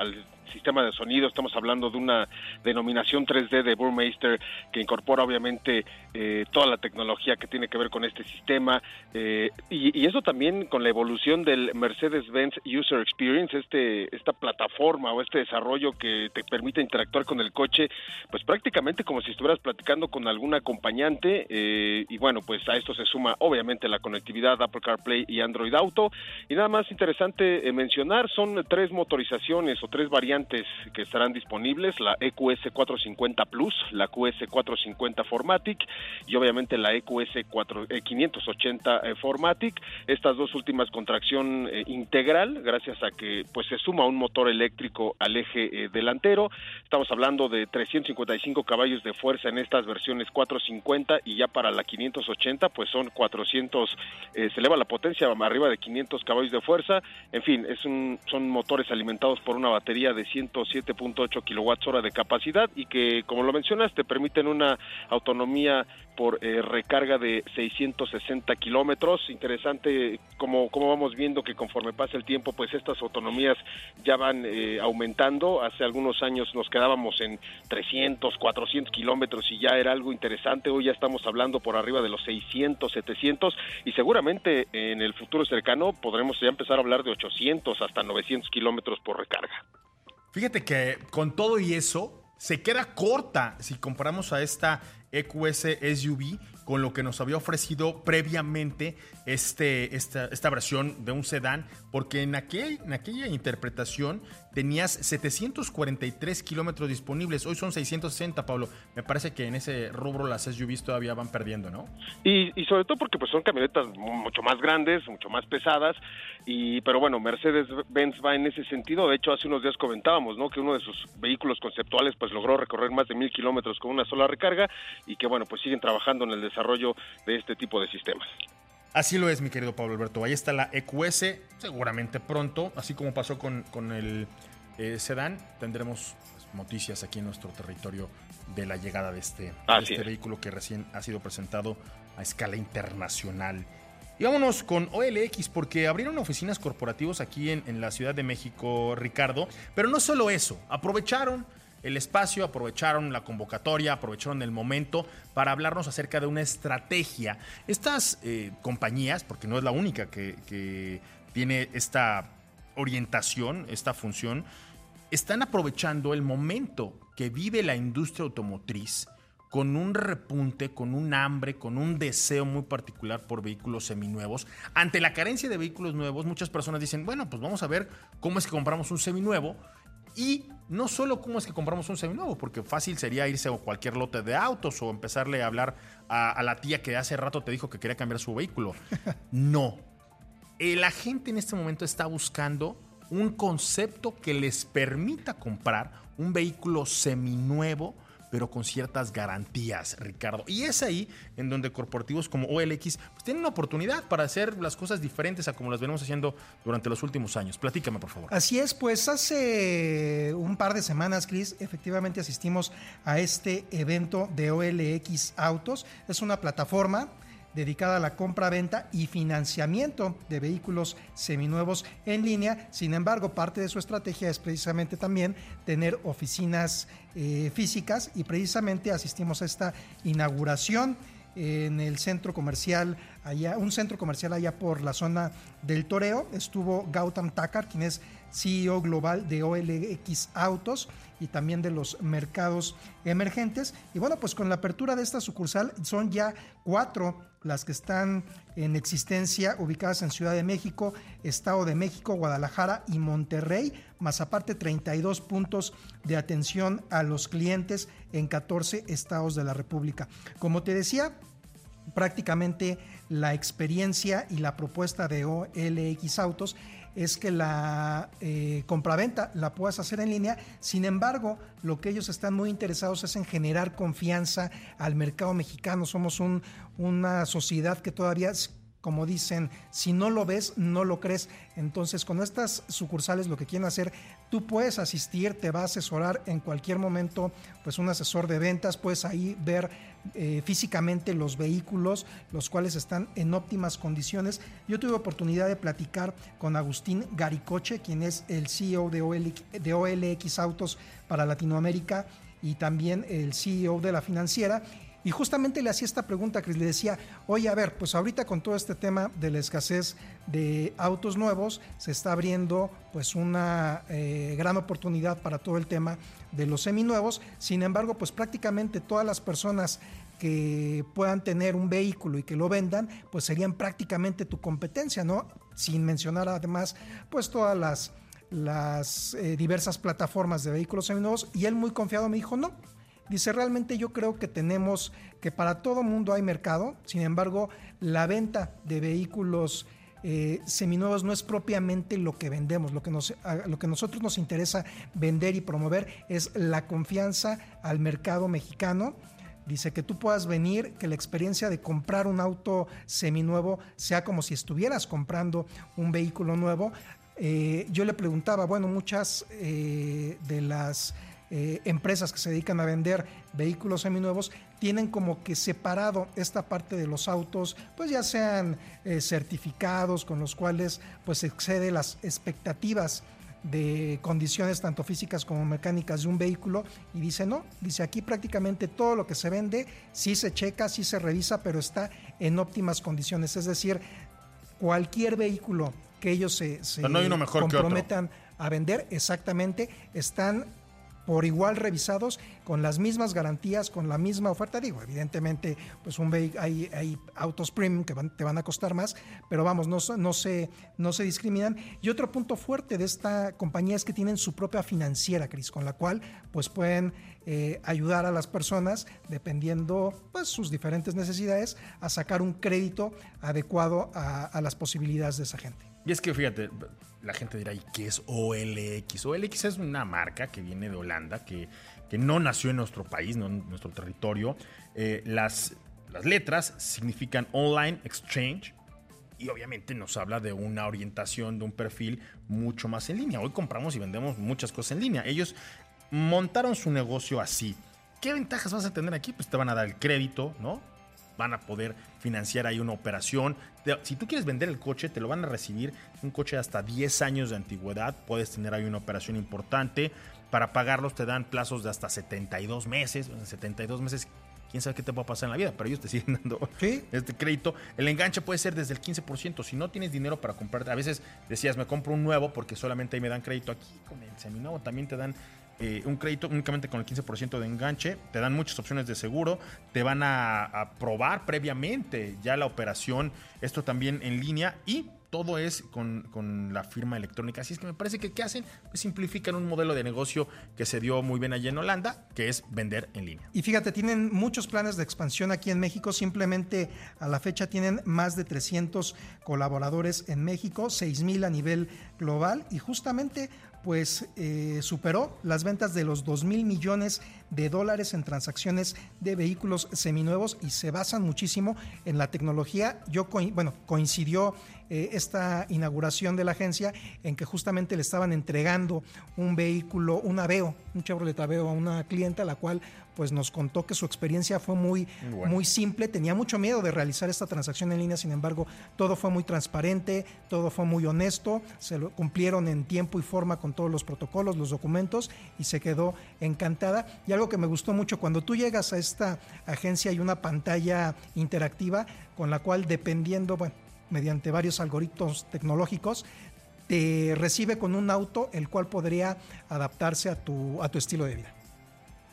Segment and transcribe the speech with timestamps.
[0.52, 2.28] sistema de sonido, estamos hablando de una
[2.64, 4.40] denominación 3D de Burmeister
[4.72, 8.82] que incorpora obviamente eh, toda la tecnología que tiene que ver con este sistema
[9.14, 15.22] eh, y, eso también con la evolución del Mercedes-Benz User Experience, este, esta plataforma o
[15.22, 17.88] este desarrollo que te permite interactuar con el coche,
[18.30, 22.94] pues prácticamente como si estuvieras platicando con algún acompañante eh, y bueno, pues a esto
[22.94, 26.10] se suma obviamente la conectividad Apple CarPlay y Android Auto.
[26.48, 30.31] Y nada más interesante mencionar son tres motorizaciones o tres variantes
[30.92, 35.86] que estarán disponibles, la EQS 450 Plus, la QS 450 Formatic
[36.26, 39.80] y obviamente la EQS 4, 580 Formatic.
[40.06, 44.48] Estas dos últimas con tracción eh, integral, gracias a que pues se suma un motor
[44.48, 46.50] eléctrico al eje eh, delantero.
[46.82, 51.84] Estamos hablando de 355 caballos de fuerza en estas versiones 450 y ya para la
[51.84, 53.96] 580 pues son 400,
[54.34, 57.02] eh, se eleva la potencia arriba de 500 caballos de fuerza.
[57.32, 62.10] En fin, es un, son motores alimentados por una batería de 107.8 kilowatts hora de
[62.10, 68.54] capacidad y que, como lo mencionas, te permiten una autonomía por eh, recarga de 660
[68.56, 69.28] kilómetros.
[69.30, 73.56] Interesante como, como vamos viendo que conforme pasa el tiempo, pues estas autonomías
[74.04, 75.62] ya van eh, aumentando.
[75.62, 80.70] Hace algunos años nos quedábamos en 300, 400 kilómetros y ya era algo interesante.
[80.70, 85.44] Hoy ya estamos hablando por arriba de los 600, 700 y seguramente en el futuro
[85.44, 89.64] cercano podremos ya empezar a hablar de 800 hasta 900 kilómetros por recarga.
[90.32, 94.80] Fíjate que con todo y eso, se queda corta si comparamos a esta
[95.12, 98.96] EQS SUV con lo que nos había ofrecido previamente
[99.26, 104.22] este, esta, esta versión de un sedán, porque en, aquel, en aquella interpretación
[104.54, 108.68] tenías 743 kilómetros disponibles, hoy son 660, Pablo.
[108.94, 111.86] Me parece que en ese rubro las SUVs todavía van perdiendo, ¿no?
[112.24, 115.96] Y, y sobre todo porque pues son camionetas mucho más grandes, mucho más pesadas,
[116.44, 119.08] y pero bueno, Mercedes-Benz va en ese sentido.
[119.08, 120.50] De hecho, hace unos días comentábamos, ¿no?
[120.50, 124.04] Que uno de sus vehículos conceptuales pues logró recorrer más de mil kilómetros con una
[124.04, 124.68] sola recarga
[125.06, 126.94] y que bueno, pues siguen trabajando en el desarrollo
[127.26, 128.28] de este tipo de sistemas.
[128.92, 130.22] Así lo es, mi querido Pablo Alberto.
[130.22, 131.24] Ahí está la EQS,
[131.58, 134.26] seguramente pronto, así como pasó con, con el
[134.76, 138.10] eh, sedán, tendremos pues, noticias aquí en nuestro territorio
[138.54, 141.76] de la llegada de este, de este vehículo que recién ha sido presentado
[142.18, 143.64] a escala internacional.
[144.18, 148.94] Y vámonos con OLX porque abrieron oficinas corporativas aquí en, en la Ciudad de México,
[148.94, 149.48] Ricardo.
[149.74, 151.46] Pero no solo eso, aprovecharon
[151.82, 157.38] el espacio, aprovecharon la convocatoria, aprovecharon el momento para hablarnos acerca de una estrategia.
[157.66, 161.00] Estas eh, compañías, porque no es la única que,
[161.32, 162.28] tiene esta
[162.76, 164.44] orientación, esta función,
[165.10, 169.08] están aprovechando el momento que vive la industria automotriz
[169.48, 174.46] con un repunte, con un hambre, con un deseo muy particular por vehículos seminuevos.
[174.72, 177.90] Ante la carencia de vehículos nuevos, muchas personas dicen, bueno, pues vamos a ver
[178.20, 179.56] cómo es que compramos un seminuevo
[180.14, 183.96] y no solo cómo es que compramos un seminuevo, porque fácil sería irse a cualquier
[183.96, 185.76] lote de autos o empezarle a hablar
[186.08, 188.74] a, la tía que hace rato te dijo que quería cambiar su vehículo.
[189.30, 189.78] No.
[190.58, 196.86] La gente en este momento está buscando un concepto que les permita comprar un vehículo
[196.86, 197.94] seminuevo
[198.32, 200.42] pero con ciertas garantías, Ricardo.
[200.46, 204.74] Y es ahí en donde corporativos como OLX pues, tienen una oportunidad para hacer las
[204.74, 207.58] cosas diferentes a como las venimos haciendo durante los últimos años.
[207.58, 208.32] Platícame, por favor.
[208.32, 212.72] Así es, pues hace un par de semanas, Chris, efectivamente asistimos
[213.04, 215.84] a este evento de OLX Autos.
[216.08, 217.10] Es una plataforma
[217.54, 222.68] dedicada a la compra, venta y financiamiento de vehículos seminuevos en línea.
[222.70, 228.90] Sin embargo, parte de su estrategia es precisamente también tener oficinas eh, físicas y precisamente
[228.90, 230.96] asistimos a esta inauguración
[231.34, 236.28] en el centro comercial allá, un centro comercial allá por la zona del Toreo.
[236.32, 240.88] Estuvo Gautam Takar, quien es CEO global de OLX Autos
[241.20, 243.74] y también de los mercados emergentes.
[243.94, 246.34] Y bueno, pues con la apertura de esta sucursal son ya
[246.64, 248.24] cuatro las que están
[248.56, 254.54] en existencia ubicadas en Ciudad de México, Estado de México, Guadalajara y Monterrey, más aparte
[254.54, 255.74] 32 puntos
[256.04, 260.08] de atención a los clientes en 14 estados de la República.
[260.38, 261.12] Como te decía,
[261.94, 262.78] prácticamente
[263.12, 266.56] la experiencia y la propuesta de OLX Autos
[266.94, 270.38] es que la eh, compraventa la puedas hacer en línea.
[270.60, 275.84] Sin embargo, lo que ellos están muy interesados es en generar confianza al mercado mexicano.
[275.84, 276.20] Somos
[276.78, 278.32] una sociedad que todavía
[278.82, 281.28] como dicen, si no lo ves, no lo crees.
[281.56, 283.92] Entonces, con estas sucursales lo que quieren hacer,
[284.28, 287.30] tú puedes asistir, te va a asesorar en cualquier momento,
[287.62, 289.70] pues un asesor de ventas, puedes ahí ver
[290.14, 294.40] eh, físicamente los vehículos, los cuales están en óptimas condiciones.
[294.66, 300.40] Yo tuve oportunidad de platicar con Agustín Garicoche, quien es el CEO de de OLX
[300.40, 302.06] Autos para Latinoamérica
[302.42, 304.62] y también el CEO de la financiera
[305.04, 308.40] y justamente le hacía esta pregunta, Cris, le decía, oye, a ver, pues ahorita con
[308.40, 314.34] todo este tema de la escasez de autos nuevos, se está abriendo pues una eh,
[314.38, 315.98] gran oportunidad para todo el tema
[316.30, 317.20] de los seminuevos.
[317.38, 319.80] Sin embargo, pues prácticamente todas las personas
[320.20, 325.26] que puedan tener un vehículo y que lo vendan, pues serían prácticamente tu competencia, ¿no?
[325.56, 326.76] Sin mencionar además,
[327.10, 327.90] pues todas las,
[328.30, 331.28] las eh, diversas plataformas de vehículos seminuevos.
[331.34, 332.52] Y él muy confiado me dijo, no,
[333.08, 337.48] Dice, realmente yo creo que tenemos, que para todo mundo hay mercado, sin embargo,
[337.80, 339.66] la venta de vehículos
[340.04, 343.14] eh, seminuevos no es propiamente lo que vendemos, lo que, nos,
[343.46, 348.94] lo que nosotros nos interesa vender y promover es la confianza al mercado mexicano.
[349.46, 354.22] Dice que tú puedas venir, que la experiencia de comprar un auto seminuevo sea como
[354.22, 356.72] si estuvieras comprando un vehículo nuevo.
[357.16, 360.94] Eh, yo le preguntaba, bueno, muchas eh, de las
[361.34, 366.76] eh, empresas que se dedican a vender vehículos seminuevos tienen como que separado esta parte
[366.76, 373.02] de los autos, pues ya sean eh, certificados con los cuales pues excede las expectativas
[373.44, 378.68] de condiciones tanto físicas como mecánicas de un vehículo y dice no, dice aquí prácticamente
[378.68, 381.88] todo lo que se vende sí se checa, sí se revisa, pero está
[382.20, 383.80] en óptimas condiciones, es decir,
[384.60, 386.60] cualquier vehículo que ellos se,
[387.26, 390.44] comprometan a vender, exactamente, están
[391.06, 394.60] por igual revisados con las mismas garantías, con la misma oferta.
[394.60, 398.96] Digo, evidentemente, pues un hay, hay autos premium que te van a costar más,
[399.28, 401.56] pero vamos, no, no, se, no se discriminan.
[401.80, 405.64] Y otro punto fuerte de esta compañía es que tienen su propia financiera, Cris, con
[405.64, 406.92] la cual pues pueden
[407.24, 413.90] eh, ayudar a las personas, dependiendo pues, sus diferentes necesidades, a sacar un crédito adecuado
[413.94, 415.71] a, las posibilidades de esa gente.
[415.84, 416.50] Y es que fíjate,
[417.02, 419.06] la gente dirá, ¿y qué es OLX?
[419.06, 421.48] OLX es una marca que viene de Holanda, que,
[421.90, 424.36] que no nació en nuestro país, no en nuestro territorio.
[424.74, 425.54] Eh, las,
[425.90, 428.54] las letras significan Online Exchange,
[429.22, 433.20] y obviamente nos habla de una orientación, de un perfil mucho más en línea.
[433.20, 435.04] Hoy compramos y vendemos muchas cosas en línea.
[435.06, 435.36] Ellos
[435.92, 437.54] montaron su negocio así.
[438.00, 439.12] ¿Qué ventajas vas a tener aquí?
[439.12, 440.60] Pues te van a dar el crédito, ¿no?
[441.16, 443.36] Van a poder financiar ahí una operación.
[443.82, 445.72] Si tú quieres vender el coche, te lo van a recibir.
[446.02, 447.96] Un coche de hasta 10 años de antigüedad.
[448.06, 449.92] Puedes tener ahí una operación importante.
[450.30, 453.08] Para pagarlos te dan plazos de hasta 72 meses.
[453.24, 454.08] 72 meses
[454.50, 456.48] quién sabe qué te va a pasar en la vida, pero ellos te siguen dando
[456.60, 457.54] este crédito.
[457.76, 459.44] El enganche puede ser desde el 15%.
[459.44, 462.96] Si no tienes dinero para comprar, a veces decías, me compro un nuevo porque solamente
[462.96, 463.80] ahí me dan crédito aquí.
[463.88, 465.14] Con el seminuevo también te dan
[465.62, 469.38] eh, un crédito únicamente con el 15% de enganche, te dan muchas opciones de seguro,
[469.72, 475.62] te van a, probar previamente ya la operación, esto también en línea y todo es
[475.62, 477.42] con, la firma electrónica.
[477.42, 478.44] Así es que me parece que ¿qué hacen?
[478.70, 482.28] Pues simplifican un modelo de negocio que se dio muy bien allí en Holanda, que
[482.28, 483.28] es vender en línea.
[483.32, 485.92] Y fíjate, tienen muchos planes de expansión aquí en México.
[485.92, 491.68] Simplemente a la fecha tienen más de 300 colaboradores en México, 6 mil a nivel
[491.98, 492.46] global.
[492.50, 493.28] Y justamente
[493.64, 497.00] pues eh, superó las ventas de los 2 mil millones
[497.30, 502.82] de dólares en transacciones de vehículos seminuevos y se basan muchísimo en la tecnología.
[502.88, 504.34] Yo, bueno, coincidió
[504.74, 508.82] eh, esta inauguración de la agencia en que justamente le estaban entregando
[509.18, 512.62] un vehículo, un Aveo, un Chevrolet Aveo a una clienta, la cual
[512.96, 514.88] pues nos contó que su experiencia fue muy,
[515.26, 518.46] muy simple, tenía mucho miedo de realizar esta transacción en línea, sin embargo,
[518.76, 523.38] todo fue muy transparente, todo fue muy honesto, se lo cumplieron en tiempo y forma
[523.38, 526.86] con todos los protocolos, los documentos y se quedó encantada.
[527.06, 530.94] Y algo que me gustó mucho, cuando tú llegas a esta agencia hay una pantalla
[531.14, 533.54] interactiva con la cual dependiendo, bueno,
[533.92, 536.04] mediante varios algoritmos tecnológicos,
[536.66, 539.18] te recibe con un auto el cual podría
[539.48, 541.34] adaptarse a tu, a tu estilo de vida.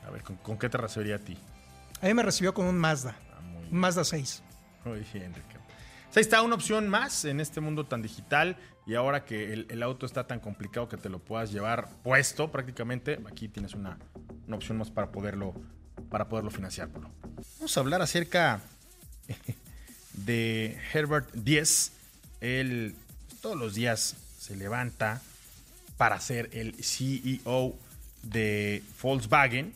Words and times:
A 0.06 0.12
ver, 0.12 0.24
¿con, 0.24 0.58
qué 0.58 0.70
te 0.70 0.78
recibiría 0.78 1.16
a 1.16 1.20
ti? 1.20 1.38
A 2.02 2.06
mí 2.06 2.14
me 2.14 2.24
recibió 2.24 2.54
con 2.54 2.66
un 2.66 2.78
Mazda, 2.78 3.16
ah, 3.34 3.40
un 3.72 3.78
Mazda 3.78 4.04
6. 4.04 4.44
Muy 4.86 5.00
bien, 5.14 5.26
Enrique. 5.26 5.56
ahí 6.16 6.22
está 6.22 6.42
una 6.42 6.56
opción 6.56 6.90
más 6.90 7.26
en 7.26 7.40
este 7.40 7.62
mundo 7.62 7.86
tan 7.86 8.02
digital 8.02 8.58
y 8.86 8.96
ahora 8.96 9.24
que 9.24 9.54
el, 9.54 9.84
auto 9.84 10.06
está 10.06 10.26
tan 10.26 10.40
complicado 10.40 10.90
que 10.90 10.98
te 10.98 11.10
lo 11.10 11.20
puedas 11.20 11.52
llevar 11.52 11.90
puesto 12.02 12.52
prácticamente, 12.52 13.20
aquí 13.30 13.48
tienes 13.48 13.76
una, 13.76 14.00
una 14.48 14.56
opción 14.56 14.78
más 14.78 14.90
para 14.90 15.12
poderlo, 15.12 15.54
para 16.10 16.28
poderlo 16.28 16.50
financiar. 16.50 16.90
Vamos 16.90 17.78
a 17.78 17.80
hablar 17.80 18.02
acerca 18.02 18.62
de 20.26 20.78
Herbert 20.94 21.32
Diez. 21.34 21.92
Él 22.42 22.96
todos 23.42 23.58
los 23.58 23.76
días 23.76 24.16
se 24.40 24.56
levanta 24.56 25.22
para 25.98 26.20
ser 26.20 26.50
el 26.54 26.76
CEO 26.84 27.76
de 28.24 28.84
Volkswagen. 29.02 29.74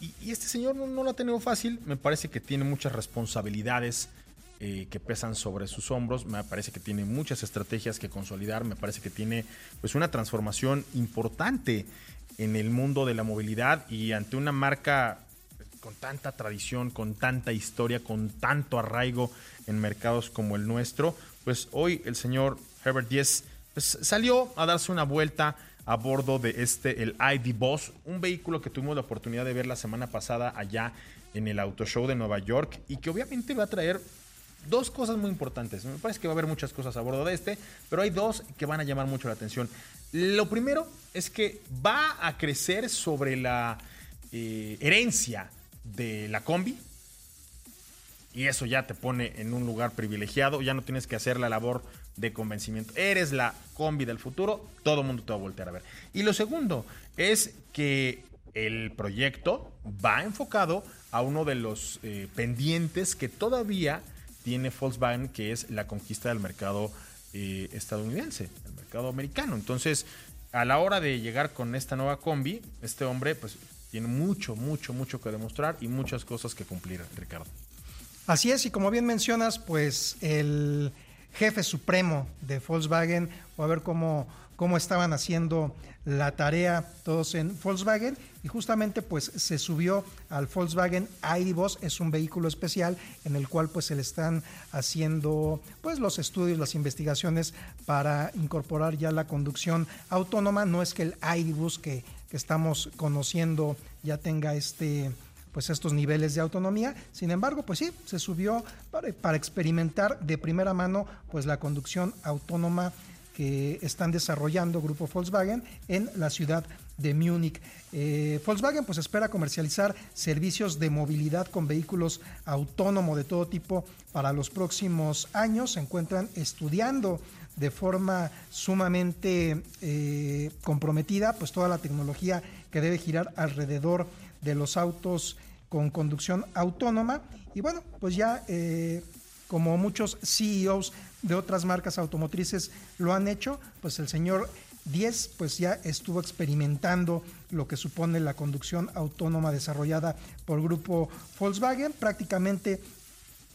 Y, 0.00 0.30
este 0.30 0.46
señor 0.46 0.76
no, 0.76 1.04
lo 1.04 1.10
ha 1.10 1.14
tenido 1.14 1.38
fácil. 1.40 1.78
Me 1.84 1.96
parece 1.96 2.28
que 2.28 2.40
tiene 2.40 2.64
muchas 2.64 2.92
responsabilidades 2.92 4.08
eh, 4.60 4.86
que 4.90 4.98
pesan 4.98 5.34
sobre 5.34 5.66
sus 5.66 5.90
hombros. 5.90 6.24
Me 6.24 6.42
parece 6.44 6.72
que 6.72 6.80
tiene 6.80 7.04
muchas 7.04 7.42
estrategias 7.42 7.98
que 7.98 8.08
consolidar. 8.08 8.64
Me 8.64 8.76
parece 8.76 9.02
que 9.02 9.10
tiene 9.10 9.44
pues 9.80 9.94
una 9.94 10.10
transformación 10.10 10.86
importante 10.94 11.84
en 12.38 12.56
el 12.56 12.70
mundo 12.70 13.04
de 13.04 13.14
la 13.14 13.22
movilidad 13.22 13.88
y 13.90 14.12
ante 14.12 14.36
una 14.36 14.52
marca 14.52 15.18
con 15.80 15.94
tanta 15.94 16.32
tradición, 16.32 16.90
con 16.90 17.14
tanta 17.14 17.52
historia, 17.52 18.00
con 18.00 18.28
tanto 18.28 18.78
arraigo 18.78 19.30
en 19.66 19.80
mercados 19.80 20.30
como 20.30 20.56
el 20.56 20.66
nuestro, 20.66 21.16
pues 21.44 21.68
hoy 21.72 22.02
el 22.04 22.16
señor 22.16 22.58
Herbert 22.84 23.08
Diez 23.08 23.44
pues, 23.74 23.98
salió 24.02 24.52
a 24.56 24.66
darse 24.66 24.92
una 24.92 25.04
vuelta 25.04 25.56
a 25.86 25.96
bordo 25.96 26.38
de 26.38 26.62
este, 26.62 27.02
el 27.02 27.16
ID 27.18 27.54
Boss, 27.54 27.92
un 28.04 28.20
vehículo 28.20 28.60
que 28.60 28.70
tuvimos 28.70 28.94
la 28.94 29.02
oportunidad 29.02 29.44
de 29.44 29.52
ver 29.52 29.66
la 29.66 29.76
semana 29.76 30.06
pasada 30.06 30.52
allá 30.54 30.92
en 31.34 31.48
el 31.48 31.58
Auto 31.58 31.86
Show 31.86 32.06
de 32.06 32.14
Nueva 32.14 32.38
York 32.38 32.80
y 32.88 32.98
que 32.98 33.10
obviamente 33.10 33.54
va 33.54 33.64
a 33.64 33.68
traer 33.68 34.00
dos 34.68 34.90
cosas 34.90 35.16
muy 35.16 35.30
importantes. 35.30 35.84
Me 35.84 35.96
parece 35.98 36.20
que 36.20 36.28
va 36.28 36.32
a 36.32 36.34
haber 36.34 36.46
muchas 36.46 36.72
cosas 36.72 36.96
a 36.96 37.00
bordo 37.00 37.24
de 37.24 37.34
este, 37.34 37.58
pero 37.88 38.02
hay 38.02 38.10
dos 38.10 38.42
que 38.58 38.66
van 38.66 38.80
a 38.80 38.84
llamar 38.84 39.06
mucho 39.06 39.28
la 39.28 39.34
atención. 39.34 39.68
Lo 40.12 40.48
primero 40.48 40.86
es 41.14 41.30
que 41.30 41.62
va 41.84 42.16
a 42.20 42.36
crecer 42.36 42.90
sobre 42.90 43.36
la 43.36 43.78
eh, 44.32 44.76
herencia 44.80 45.48
de 45.96 46.28
la 46.28 46.42
combi. 46.42 46.78
Y 48.32 48.46
eso 48.46 48.64
ya 48.64 48.86
te 48.86 48.94
pone 48.94 49.32
en 49.36 49.52
un 49.52 49.66
lugar 49.66 49.92
privilegiado. 49.92 50.62
Ya 50.62 50.74
no 50.74 50.82
tienes 50.82 51.06
que 51.06 51.16
hacer 51.16 51.38
la 51.38 51.48
labor 51.48 51.82
de 52.16 52.32
convencimiento. 52.32 52.92
Eres 52.96 53.32
la 53.32 53.54
combi 53.74 54.04
del 54.04 54.18
futuro. 54.18 54.64
Todo 54.82 55.00
el 55.00 55.06
mundo 55.06 55.22
te 55.22 55.32
va 55.32 55.38
a 55.38 55.42
voltear 55.42 55.68
a 55.68 55.72
ver. 55.72 55.82
Y 56.14 56.22
lo 56.22 56.32
segundo 56.32 56.86
es 57.16 57.54
que 57.72 58.22
el 58.54 58.92
proyecto 58.92 59.72
va 60.04 60.22
enfocado 60.22 60.84
a 61.10 61.22
uno 61.22 61.44
de 61.44 61.54
los 61.54 61.98
eh, 62.02 62.28
pendientes 62.34 63.16
que 63.16 63.28
todavía 63.28 64.00
tiene 64.44 64.70
Volkswagen, 64.70 65.28
que 65.28 65.52
es 65.52 65.70
la 65.70 65.86
conquista 65.86 66.28
del 66.28 66.40
mercado 66.40 66.90
eh, 67.32 67.68
estadounidense, 67.72 68.48
el 68.66 68.72
mercado 68.74 69.08
americano. 69.08 69.54
Entonces, 69.54 70.06
a 70.52 70.64
la 70.64 70.78
hora 70.78 71.00
de 71.00 71.20
llegar 71.20 71.52
con 71.52 71.74
esta 71.74 71.96
nueva 71.96 72.18
combi, 72.18 72.62
este 72.82 73.04
hombre 73.04 73.34
pues 73.34 73.56
tiene 73.90 74.06
mucho, 74.06 74.56
mucho, 74.56 74.92
mucho 74.92 75.20
que 75.20 75.30
demostrar 75.30 75.76
y 75.80 75.88
muchas 75.88 76.24
cosas 76.24 76.54
que 76.54 76.64
cumplir, 76.64 77.02
Ricardo. 77.16 77.46
Así 78.26 78.50
es, 78.50 78.64
y 78.66 78.70
como 78.70 78.90
bien 78.90 79.06
mencionas, 79.06 79.58
pues 79.58 80.16
el 80.20 80.92
jefe 81.34 81.62
supremo 81.62 82.28
de 82.42 82.60
Volkswagen, 82.60 83.28
o 83.56 83.64
a 83.64 83.66
ver 83.66 83.82
cómo, 83.82 84.26
cómo 84.56 84.76
estaban 84.76 85.12
haciendo 85.12 85.74
la 86.04 86.32
tarea 86.32 86.90
todos 87.04 87.34
en 87.34 87.56
Volkswagen 87.62 88.16
y 88.42 88.48
justamente 88.48 89.02
pues 89.02 89.30
se 89.36 89.58
subió 89.58 90.02
al 90.30 90.46
Volkswagen 90.46 91.08
ID 91.38 91.54
es 91.82 92.00
un 92.00 92.10
vehículo 92.10 92.48
especial 92.48 92.96
en 93.24 93.36
el 93.36 93.48
cual 93.48 93.68
pues 93.68 93.86
se 93.86 93.94
le 93.94 94.00
están 94.00 94.42
haciendo 94.72 95.60
pues 95.82 95.98
los 95.98 96.18
estudios, 96.18 96.58
las 96.58 96.74
investigaciones 96.74 97.52
para 97.84 98.30
incorporar 98.34 98.96
ya 98.96 99.12
la 99.12 99.26
conducción 99.26 99.86
autónoma, 100.08 100.64
no 100.64 100.80
es 100.80 100.94
que 100.94 101.02
el 101.02 101.16
ID 101.22 101.54
que 101.82 102.02
que 102.30 102.36
estamos 102.36 102.90
conociendo 102.96 103.76
ya 104.02 104.16
tenga 104.16 104.54
este 104.54 105.10
pues 105.52 105.68
estos 105.68 105.92
niveles 105.92 106.34
de 106.36 106.40
autonomía. 106.40 106.94
Sin 107.12 107.32
embargo, 107.32 107.64
pues 107.64 107.80
sí, 107.80 107.90
se 108.06 108.20
subió 108.20 108.64
para, 108.92 109.36
experimentar 109.36 110.20
de 110.20 110.38
primera 110.38 110.74
mano 110.74 111.06
pues 111.30 111.44
la 111.44 111.58
conducción 111.58 112.14
autónoma 112.22 112.92
que 113.34 113.78
están 113.82 114.12
desarrollando 114.12 114.80
Grupo 114.80 115.08
Volkswagen 115.12 115.64
en 115.88 116.08
la 116.16 116.30
ciudad 116.30 116.64
de 116.98 117.14
Múnich. 117.14 117.60
Eh, 117.92 118.40
Volkswagen 118.46 118.84
pues 118.84 118.98
espera 118.98 119.28
comercializar 119.28 119.94
servicios 120.14 120.78
de 120.78 120.90
movilidad 120.90 121.48
con 121.48 121.66
vehículos 121.66 122.20
autónomos 122.44 123.16
de 123.16 123.24
todo 123.24 123.48
tipo 123.48 123.84
para 124.12 124.32
los 124.32 124.50
próximos 124.50 125.28
años. 125.32 125.72
Se 125.72 125.80
encuentran 125.80 126.28
estudiando 126.36 127.20
de 127.60 127.70
forma 127.70 128.30
sumamente 128.50 129.62
eh, 129.82 130.50
comprometida 130.64 131.34
pues 131.34 131.52
toda 131.52 131.68
la 131.68 131.78
tecnología 131.78 132.42
que 132.72 132.80
debe 132.80 132.96
girar 132.96 133.32
alrededor 133.36 134.06
de 134.40 134.54
los 134.54 134.78
autos 134.78 135.36
con 135.68 135.90
conducción 135.90 136.46
autónoma. 136.54 137.20
Y 137.54 137.60
bueno, 137.60 137.82
pues 138.00 138.16
ya 138.16 138.42
eh, 138.48 139.04
como 139.46 139.76
muchos 139.76 140.16
CEOs 140.22 140.92
de 141.20 141.34
otras 141.34 141.66
marcas 141.66 141.98
automotrices 141.98 142.70
lo 142.96 143.12
han 143.12 143.28
hecho, 143.28 143.60
pues 143.82 143.98
el 143.98 144.08
señor 144.08 144.48
10 144.86 145.32
pues 145.36 145.58
ya 145.58 145.74
estuvo 145.84 146.18
experimentando 146.18 147.22
lo 147.50 147.68
que 147.68 147.76
supone 147.76 148.20
la 148.20 148.34
conducción 148.34 148.90
autónoma 148.94 149.52
desarrollada 149.52 150.16
por 150.46 150.62
grupo 150.62 151.10
Volkswagen. 151.38 151.92
Prácticamente 151.92 152.80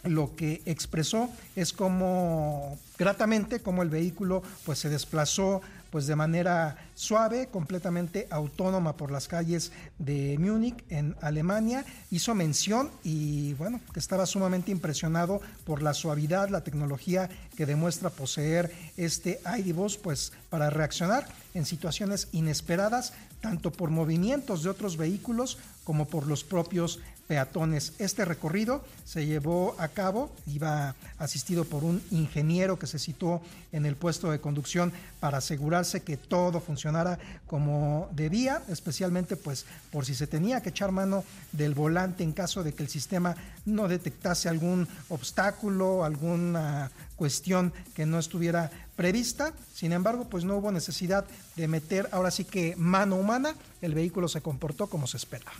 lo 0.05 0.35
que 0.35 0.61
expresó 0.65 1.29
es 1.55 1.73
como 1.73 2.77
gratamente 2.97 3.59
como 3.59 3.83
el 3.83 3.89
vehículo 3.89 4.43
pues 4.65 4.79
se 4.79 4.89
desplazó 4.89 5.61
pues 5.95 6.07
de 6.07 6.15
manera 6.17 6.75
suave, 6.93 7.47
completamente 7.47 8.27
autónoma 8.29 8.97
por 8.97 9.11
las 9.11 9.29
calles 9.29 9.71
de 9.97 10.35
Múnich 10.37 10.83
en 10.89 11.15
Alemania. 11.21 11.85
Hizo 12.11 12.35
mención 12.35 12.91
y 13.01 13.53
bueno, 13.53 13.79
que 13.93 14.01
estaba 14.01 14.25
sumamente 14.25 14.71
impresionado 14.71 15.39
por 15.63 15.81
la 15.81 15.93
suavidad, 15.93 16.49
la 16.49 16.65
tecnología 16.65 17.29
que 17.55 17.65
demuestra 17.65 18.09
poseer 18.09 18.73
este 18.97 19.39
iDivos 19.57 19.95
pues 19.95 20.33
para 20.49 20.69
reaccionar 20.69 21.29
en 21.53 21.65
situaciones 21.65 22.27
inesperadas, 22.33 23.13
tanto 23.39 23.71
por 23.71 23.89
movimientos 23.89 24.63
de 24.63 24.71
otros 24.71 24.97
vehículos 24.97 25.57
como 25.85 26.07
por 26.09 26.27
los 26.27 26.43
propios 26.43 26.99
peatones. 27.27 27.93
Este 27.99 28.25
recorrido 28.25 28.83
se 29.03 29.25
llevó 29.25 29.75
a 29.79 29.87
cabo, 29.87 30.31
iba 30.47 30.95
asistido 31.17 31.65
por 31.65 31.83
un 31.83 32.01
ingeniero 32.11 32.77
que 32.77 32.87
se 32.87 32.99
situó 32.99 33.41
en 33.71 33.85
el 33.85 33.95
puesto 33.95 34.31
de 34.31 34.39
conducción 34.39 34.93
para 35.19 35.39
asegurarse 35.39 36.03
que 36.03 36.17
todo 36.17 36.59
funcionara 36.59 37.19
como 37.47 38.09
debía, 38.13 38.61
especialmente 38.69 39.35
pues 39.35 39.65
por 39.91 40.05
si 40.05 40.15
se 40.15 40.27
tenía 40.27 40.61
que 40.61 40.69
echar 40.69 40.91
mano 40.91 41.23
del 41.51 41.73
volante 41.73 42.23
en 42.23 42.31
caso 42.31 42.63
de 42.63 42.73
que 42.73 42.83
el 42.83 42.89
sistema 42.89 43.35
no 43.65 43.87
detectase 43.87 44.49
algún 44.49 44.87
obstáculo, 45.09 46.03
alguna 46.03 46.91
cuestión 47.15 47.73
que 47.95 48.05
no 48.05 48.19
estuviera 48.19 48.71
prevista. 48.95 49.53
Sin 49.73 49.93
embargo, 49.93 50.27
pues 50.29 50.43
no 50.43 50.57
hubo 50.57 50.71
necesidad 50.71 51.25
de 51.55 51.67
meter 51.67 52.09
ahora 52.11 52.31
sí 52.31 52.45
que 52.45 52.75
mano 52.77 53.15
humana, 53.15 53.55
el 53.81 53.93
vehículo 53.93 54.27
se 54.27 54.41
comportó 54.41 54.87
como 54.87 55.07
se 55.07 55.17
espera. 55.17 55.51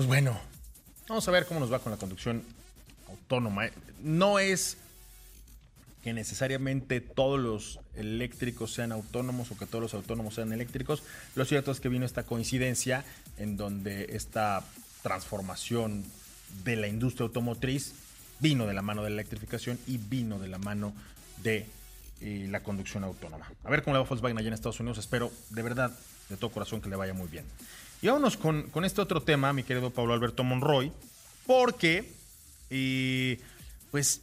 Pues 0.00 0.08
bueno, 0.08 0.40
vamos 1.10 1.28
a 1.28 1.30
ver 1.30 1.44
cómo 1.44 1.60
nos 1.60 1.70
va 1.70 1.78
con 1.80 1.92
la 1.92 1.98
conducción 1.98 2.42
autónoma. 3.06 3.68
No 4.02 4.38
es 4.38 4.78
que 6.02 6.14
necesariamente 6.14 7.02
todos 7.02 7.38
los 7.38 7.80
eléctricos 7.96 8.72
sean 8.72 8.92
autónomos 8.92 9.50
o 9.50 9.58
que 9.58 9.66
todos 9.66 9.82
los 9.82 9.92
autónomos 9.92 10.36
sean 10.36 10.54
eléctricos. 10.54 11.02
Lo 11.34 11.44
cierto 11.44 11.70
es 11.70 11.80
que 11.80 11.90
vino 11.90 12.06
esta 12.06 12.22
coincidencia 12.22 13.04
en 13.36 13.58
donde 13.58 14.16
esta 14.16 14.64
transformación 15.02 16.02
de 16.64 16.76
la 16.76 16.88
industria 16.88 17.26
automotriz 17.26 17.92
vino 18.38 18.66
de 18.66 18.72
la 18.72 18.80
mano 18.80 19.02
de 19.02 19.10
la 19.10 19.16
electrificación 19.16 19.78
y 19.86 19.98
vino 19.98 20.38
de 20.38 20.48
la 20.48 20.56
mano 20.56 20.94
de 21.42 21.66
eh, 22.20 22.46
la 22.50 22.62
conducción 22.62 23.04
autónoma. 23.04 23.50
A 23.64 23.70
ver 23.70 23.82
cómo 23.82 23.94
le 23.94 24.02
va 24.02 24.08
Volkswagen 24.08 24.38
allá 24.38 24.48
en 24.48 24.54
Estados 24.54 24.80
Unidos. 24.80 24.98
Espero 24.98 25.30
de 25.50 25.62
verdad, 25.62 25.90
de 26.28 26.36
todo 26.36 26.50
corazón, 26.50 26.80
que 26.80 26.88
le 26.88 26.96
vaya 26.96 27.14
muy 27.14 27.28
bien. 27.28 27.44
Y 28.02 28.06
vámonos 28.06 28.36
con, 28.36 28.64
con 28.64 28.84
este 28.84 29.00
otro 29.00 29.22
tema, 29.22 29.52
mi 29.52 29.62
querido 29.62 29.90
Pablo 29.90 30.14
Alberto 30.14 30.42
Monroy, 30.42 30.90
porque, 31.46 32.10
pues, 33.90 34.20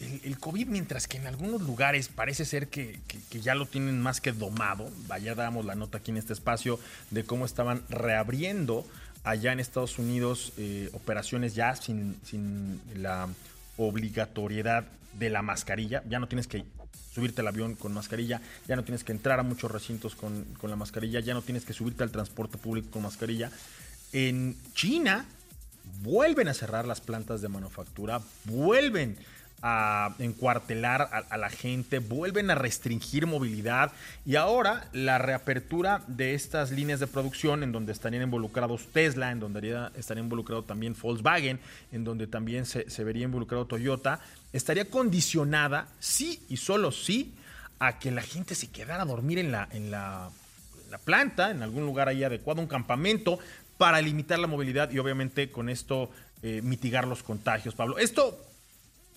el, 0.00 0.38
COVID, 0.38 0.68
mientras 0.68 1.08
que 1.08 1.16
en 1.16 1.26
algunos 1.26 1.62
lugares 1.62 2.08
parece 2.08 2.44
ser 2.44 2.68
que, 2.68 2.98
ya 3.30 3.54
lo 3.54 3.66
tienen 3.66 4.00
más 4.00 4.20
que 4.20 4.32
domado, 4.32 4.90
vaya, 5.06 5.34
damos 5.34 5.64
la 5.64 5.74
nota 5.74 5.98
aquí 5.98 6.10
en 6.10 6.18
este 6.18 6.32
espacio 6.32 6.78
de 7.10 7.24
cómo 7.24 7.44
estaban 7.44 7.82
reabriendo 7.88 8.86
allá 9.24 9.52
en 9.52 9.60
Estados 9.60 9.98
Unidos 9.98 10.52
eh, 10.56 10.88
operaciones 10.92 11.54
ya 11.54 11.74
sin, 11.74 12.16
sin 12.24 12.80
la 12.94 13.28
obligatoriedad 13.76 14.86
de 15.18 15.30
la 15.30 15.42
mascarilla, 15.42 16.02
ya 16.08 16.18
no 16.18 16.28
tienes 16.28 16.46
que 16.46 16.64
subirte 17.12 17.40
al 17.40 17.48
avión 17.48 17.74
con 17.74 17.92
mascarilla, 17.92 18.40
ya 18.66 18.76
no 18.76 18.84
tienes 18.84 19.04
que 19.04 19.12
entrar 19.12 19.40
a 19.40 19.42
muchos 19.42 19.70
recintos 19.70 20.14
con, 20.14 20.46
la 20.62 20.76
mascarilla, 20.76 21.20
ya 21.20 21.34
no 21.34 21.42
tienes 21.42 21.64
que 21.64 21.72
subirte 21.72 22.02
al 22.02 22.10
transporte 22.10 22.58
público 22.58 22.90
con 22.90 23.02
mascarilla. 23.02 23.50
En 24.12 24.56
China 24.74 25.26
vuelven 26.02 26.48
a 26.48 26.54
cerrar 26.54 26.86
las 26.86 27.00
plantas 27.00 27.40
de 27.40 27.48
manufactura, 27.48 28.20
vuelven 28.44 29.16
a 29.62 30.14
encuartelar 30.18 31.26
a, 31.28 31.36
la 31.36 31.50
gente, 31.50 31.98
vuelven 31.98 32.50
a 32.50 32.54
restringir 32.54 33.26
movilidad 33.26 33.92
y 34.24 34.36
ahora 34.36 34.88
la 34.92 35.18
reapertura 35.18 36.02
de 36.06 36.34
estas 36.34 36.70
líneas 36.70 37.00
de 37.00 37.06
producción 37.06 37.62
en 37.62 37.72
donde 37.72 37.92
estarían 37.92 38.22
involucrados 38.22 38.86
Tesla, 38.92 39.32
en 39.32 39.40
donde 39.40 39.88
estaría 39.96 40.22
involucrado 40.22 40.62
también 40.62 40.94
Volkswagen, 41.00 41.58
en 41.92 42.04
donde 42.04 42.26
también 42.26 42.66
se, 42.66 42.84
vería 43.04 43.24
involucrado 43.24 43.66
Toyota, 43.66 44.20
estaría 44.52 44.84
condicionada, 44.84 45.88
sí 45.98 46.40
y 46.48 46.56
solo 46.56 46.92
sí, 46.92 47.34
a 47.80 47.98
que 47.98 48.10
la 48.10 48.22
gente 48.22 48.54
se 48.54 48.70
quedara 48.70 49.02
a 49.02 49.06
dormir 49.06 49.38
en 49.38 49.52
la, 49.52 49.68
en 49.72 49.90
la, 49.90 50.30
la 50.90 50.98
planta, 50.98 51.50
en 51.50 51.62
algún 51.62 51.84
lugar 51.84 52.08
ahí 52.08 52.24
adecuado, 52.24 52.60
un 52.60 52.66
campamento, 52.66 53.38
para 53.76 54.00
limitar 54.02 54.38
la 54.38 54.48
movilidad 54.48 54.90
y 54.90 54.98
obviamente 54.98 55.50
con 55.50 55.68
esto 55.68 56.10
eh, 56.42 56.60
mitigar 56.62 57.06
los 57.06 57.22
contagios, 57.22 57.74
Pablo. 57.74 57.98
Esto 57.98 58.47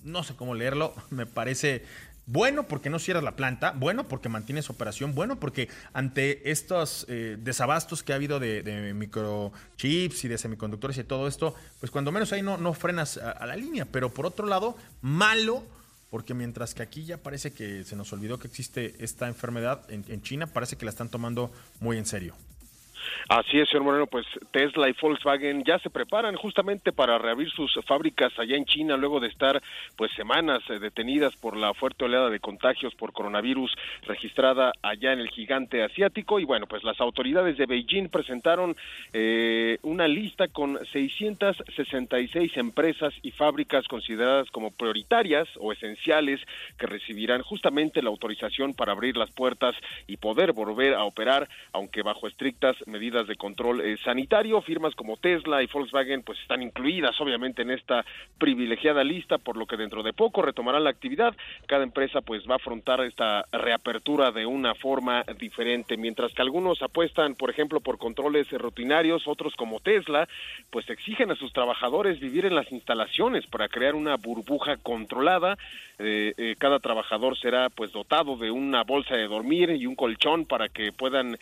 no 0.04 0.24
sé 0.24 0.36
cómo 0.36 0.56
leerlo, 0.56 0.94
me 1.10 1.26
parece 1.26 1.84
bueno 2.28 2.68
porque 2.68 2.90
no 2.90 3.00
cierras 3.00 3.24
la 3.24 3.36
planta, 3.36 3.72
bueno 3.72 4.08
porque 4.08 4.30
mantienes 4.30 4.70
operación, 4.70 5.14
bueno 5.16 5.40
porque 5.40 5.70
ante 5.94 6.52
estos 6.52 7.06
eh, 7.10 7.38
desabastos 7.40 8.04
que 8.04 8.14
ha 8.14 8.16
habido 8.16 8.40
de, 8.40 8.94
microchips 8.96 10.24
y 10.24 10.28
de 10.28 10.38
semiconductores 10.38 10.98
y 10.98 11.04
todo 11.04 11.28
esto, 11.28 11.56
pues 11.80 11.92
cuando 11.92 12.12
menos 12.12 12.32
ahí 12.32 12.42
no, 12.42 12.58
no 12.58 12.74
frenas 12.74 13.18
a, 13.18 13.46
la 13.46 13.56
línea, 13.56 13.86
pero 13.86 14.14
por 14.14 14.26
otro 14.26 14.48
lado, 14.48 14.78
malo 15.02 15.64
porque 16.10 16.34
mientras 16.34 16.74
que 16.74 16.84
aquí 16.84 17.06
ya 17.06 17.18
parece 17.18 17.54
que 17.54 17.84
se 17.86 17.96
nos 17.96 18.12
olvidó 18.14 18.38
que 18.38 18.48
existe 18.48 18.96
esta 19.00 19.28
enfermedad, 19.28 19.86
en 19.90 20.22
China 20.22 20.46
parece 20.46 20.76
que 20.76 20.86
la 20.86 20.92
están 20.92 21.10
tomando 21.10 21.52
muy 21.80 21.98
en 21.98 22.06
serio. 22.06 22.36
Así 23.30 23.60
es, 23.60 23.70
señor 23.70 23.84
Moreno, 23.84 24.08
pues 24.08 24.26
Tesla 24.52 24.90
y 24.90 24.96
Volkswagen 25.00 25.64
ya 25.64 25.80
se 25.80 25.90
preparan 25.90 26.36
justamente 26.36 26.92
para 26.92 27.18
reabrir 27.18 27.50
sus 27.52 27.74
fábricas 27.86 28.38
allá 28.38 28.56
en 28.56 28.66
China 28.66 28.98
luego 28.98 29.20
de 29.20 29.28
estar 29.28 29.62
pues 29.96 30.12
semanas 30.14 30.62
eh, 30.70 30.80
detenidas 30.80 31.36
por 31.36 31.58
la 31.58 31.74
fuerte 31.74 32.06
oleada 32.06 32.30
de 32.30 32.40
contagios 32.40 32.96
por 32.96 33.14
coronavirus 33.14 33.76
registrada 34.04 34.72
allá 34.82 35.14
en 35.14 35.20
el 35.20 35.30
gigante 35.30 35.84
asiático. 35.84 36.40
Y 36.40 36.46
bueno, 36.46 36.68
pues 36.68 36.84
las 36.84 37.00
autoridades 37.00 37.58
de 37.58 37.66
Beijing 37.66 38.10
presentaron 38.10 38.76
eh, 39.14 39.78
una 39.84 40.08
lista 40.08 40.48
con 40.48 40.80
666 40.92 42.58
empresas 42.58 43.14
y 43.22 43.32
fábricas 43.32 43.88
consideradas 43.88 44.50
como 44.52 44.72
prioritarias 44.72 45.48
o 45.60 45.72
esenciales 45.72 46.42
que 46.78 46.88
recibirán 46.88 47.42
justamente 47.42 48.02
la 48.02 48.10
autorización 48.10 48.74
para 48.74 48.92
abrir 48.92 49.18
las 49.18 49.32
puertas 49.32 49.76
y 50.08 50.18
poder 50.18 50.54
volver 50.54 50.94
a 50.94 51.04
operar, 51.04 51.48
aunque 51.74 52.02
bajo 52.02 52.28
estrictas 52.28 52.76
medidas 52.92 53.26
de 53.28 53.36
control 53.36 53.82
eh, 53.82 53.98
sanitario. 54.04 54.62
Firmas 54.62 54.94
como 54.94 55.18
Tesla 55.18 55.64
y 55.64 55.68
Volkswagen 55.68 56.22
pues 56.22 56.40
están 56.40 56.62
incluidas 56.62 57.20
obviamente 57.20 57.64
en 57.64 57.72
esta 57.72 58.06
privilegiada 58.38 59.04
lista, 59.04 59.38
por 59.38 59.58
lo 59.58 59.66
que 59.66 59.78
dentro 59.78 60.04
de 60.04 60.14
poco 60.14 60.42
retomarán 60.42 60.84
la 60.84 60.92
actividad. 60.92 61.36
Cada 61.66 61.84
empresa 61.84 62.22
pues 62.22 62.48
va 62.48 62.54
a 62.54 62.58
afrontar 62.58 63.02
esta 63.02 63.46
reapertura 63.52 64.32
de 64.32 64.46
una 64.46 64.76
forma 64.76 65.24
diferente, 65.40 65.98
mientras 65.98 66.34
que 66.34 66.42
algunos 66.42 66.82
apuestan, 66.82 67.36
por 67.36 67.50
ejemplo, 67.50 67.80
por 67.80 67.98
controles 67.98 68.52
rutinarios, 68.52 69.28
otros 69.28 69.56
como 69.56 69.80
Tesla, 69.80 70.28
pues 70.70 70.90
exigen 70.90 71.32
a 71.32 71.36
sus 71.36 71.54
trabajadores 71.54 72.20
vivir 72.20 72.46
en 72.46 72.56
las 72.56 72.72
instalaciones 72.72 73.48
para 73.48 73.70
crear 73.70 73.96
una 73.96 74.18
burbuja 74.18 74.78
controlada. 74.78 75.58
Eh, 76.02 76.34
eh, 76.38 76.56
cada 76.58 76.80
trabajador 76.80 77.38
será 77.38 77.70
pues 77.70 77.92
dotado 77.92 78.38
de 78.38 78.52
una 78.52 78.84
bolsa 78.84 79.16
de 79.16 79.28
dormir 79.28 79.70
y 79.72 79.86
un 79.86 79.96
colchón 79.96 80.46
para 80.46 80.70
que 80.70 80.92
puedan 80.92 81.38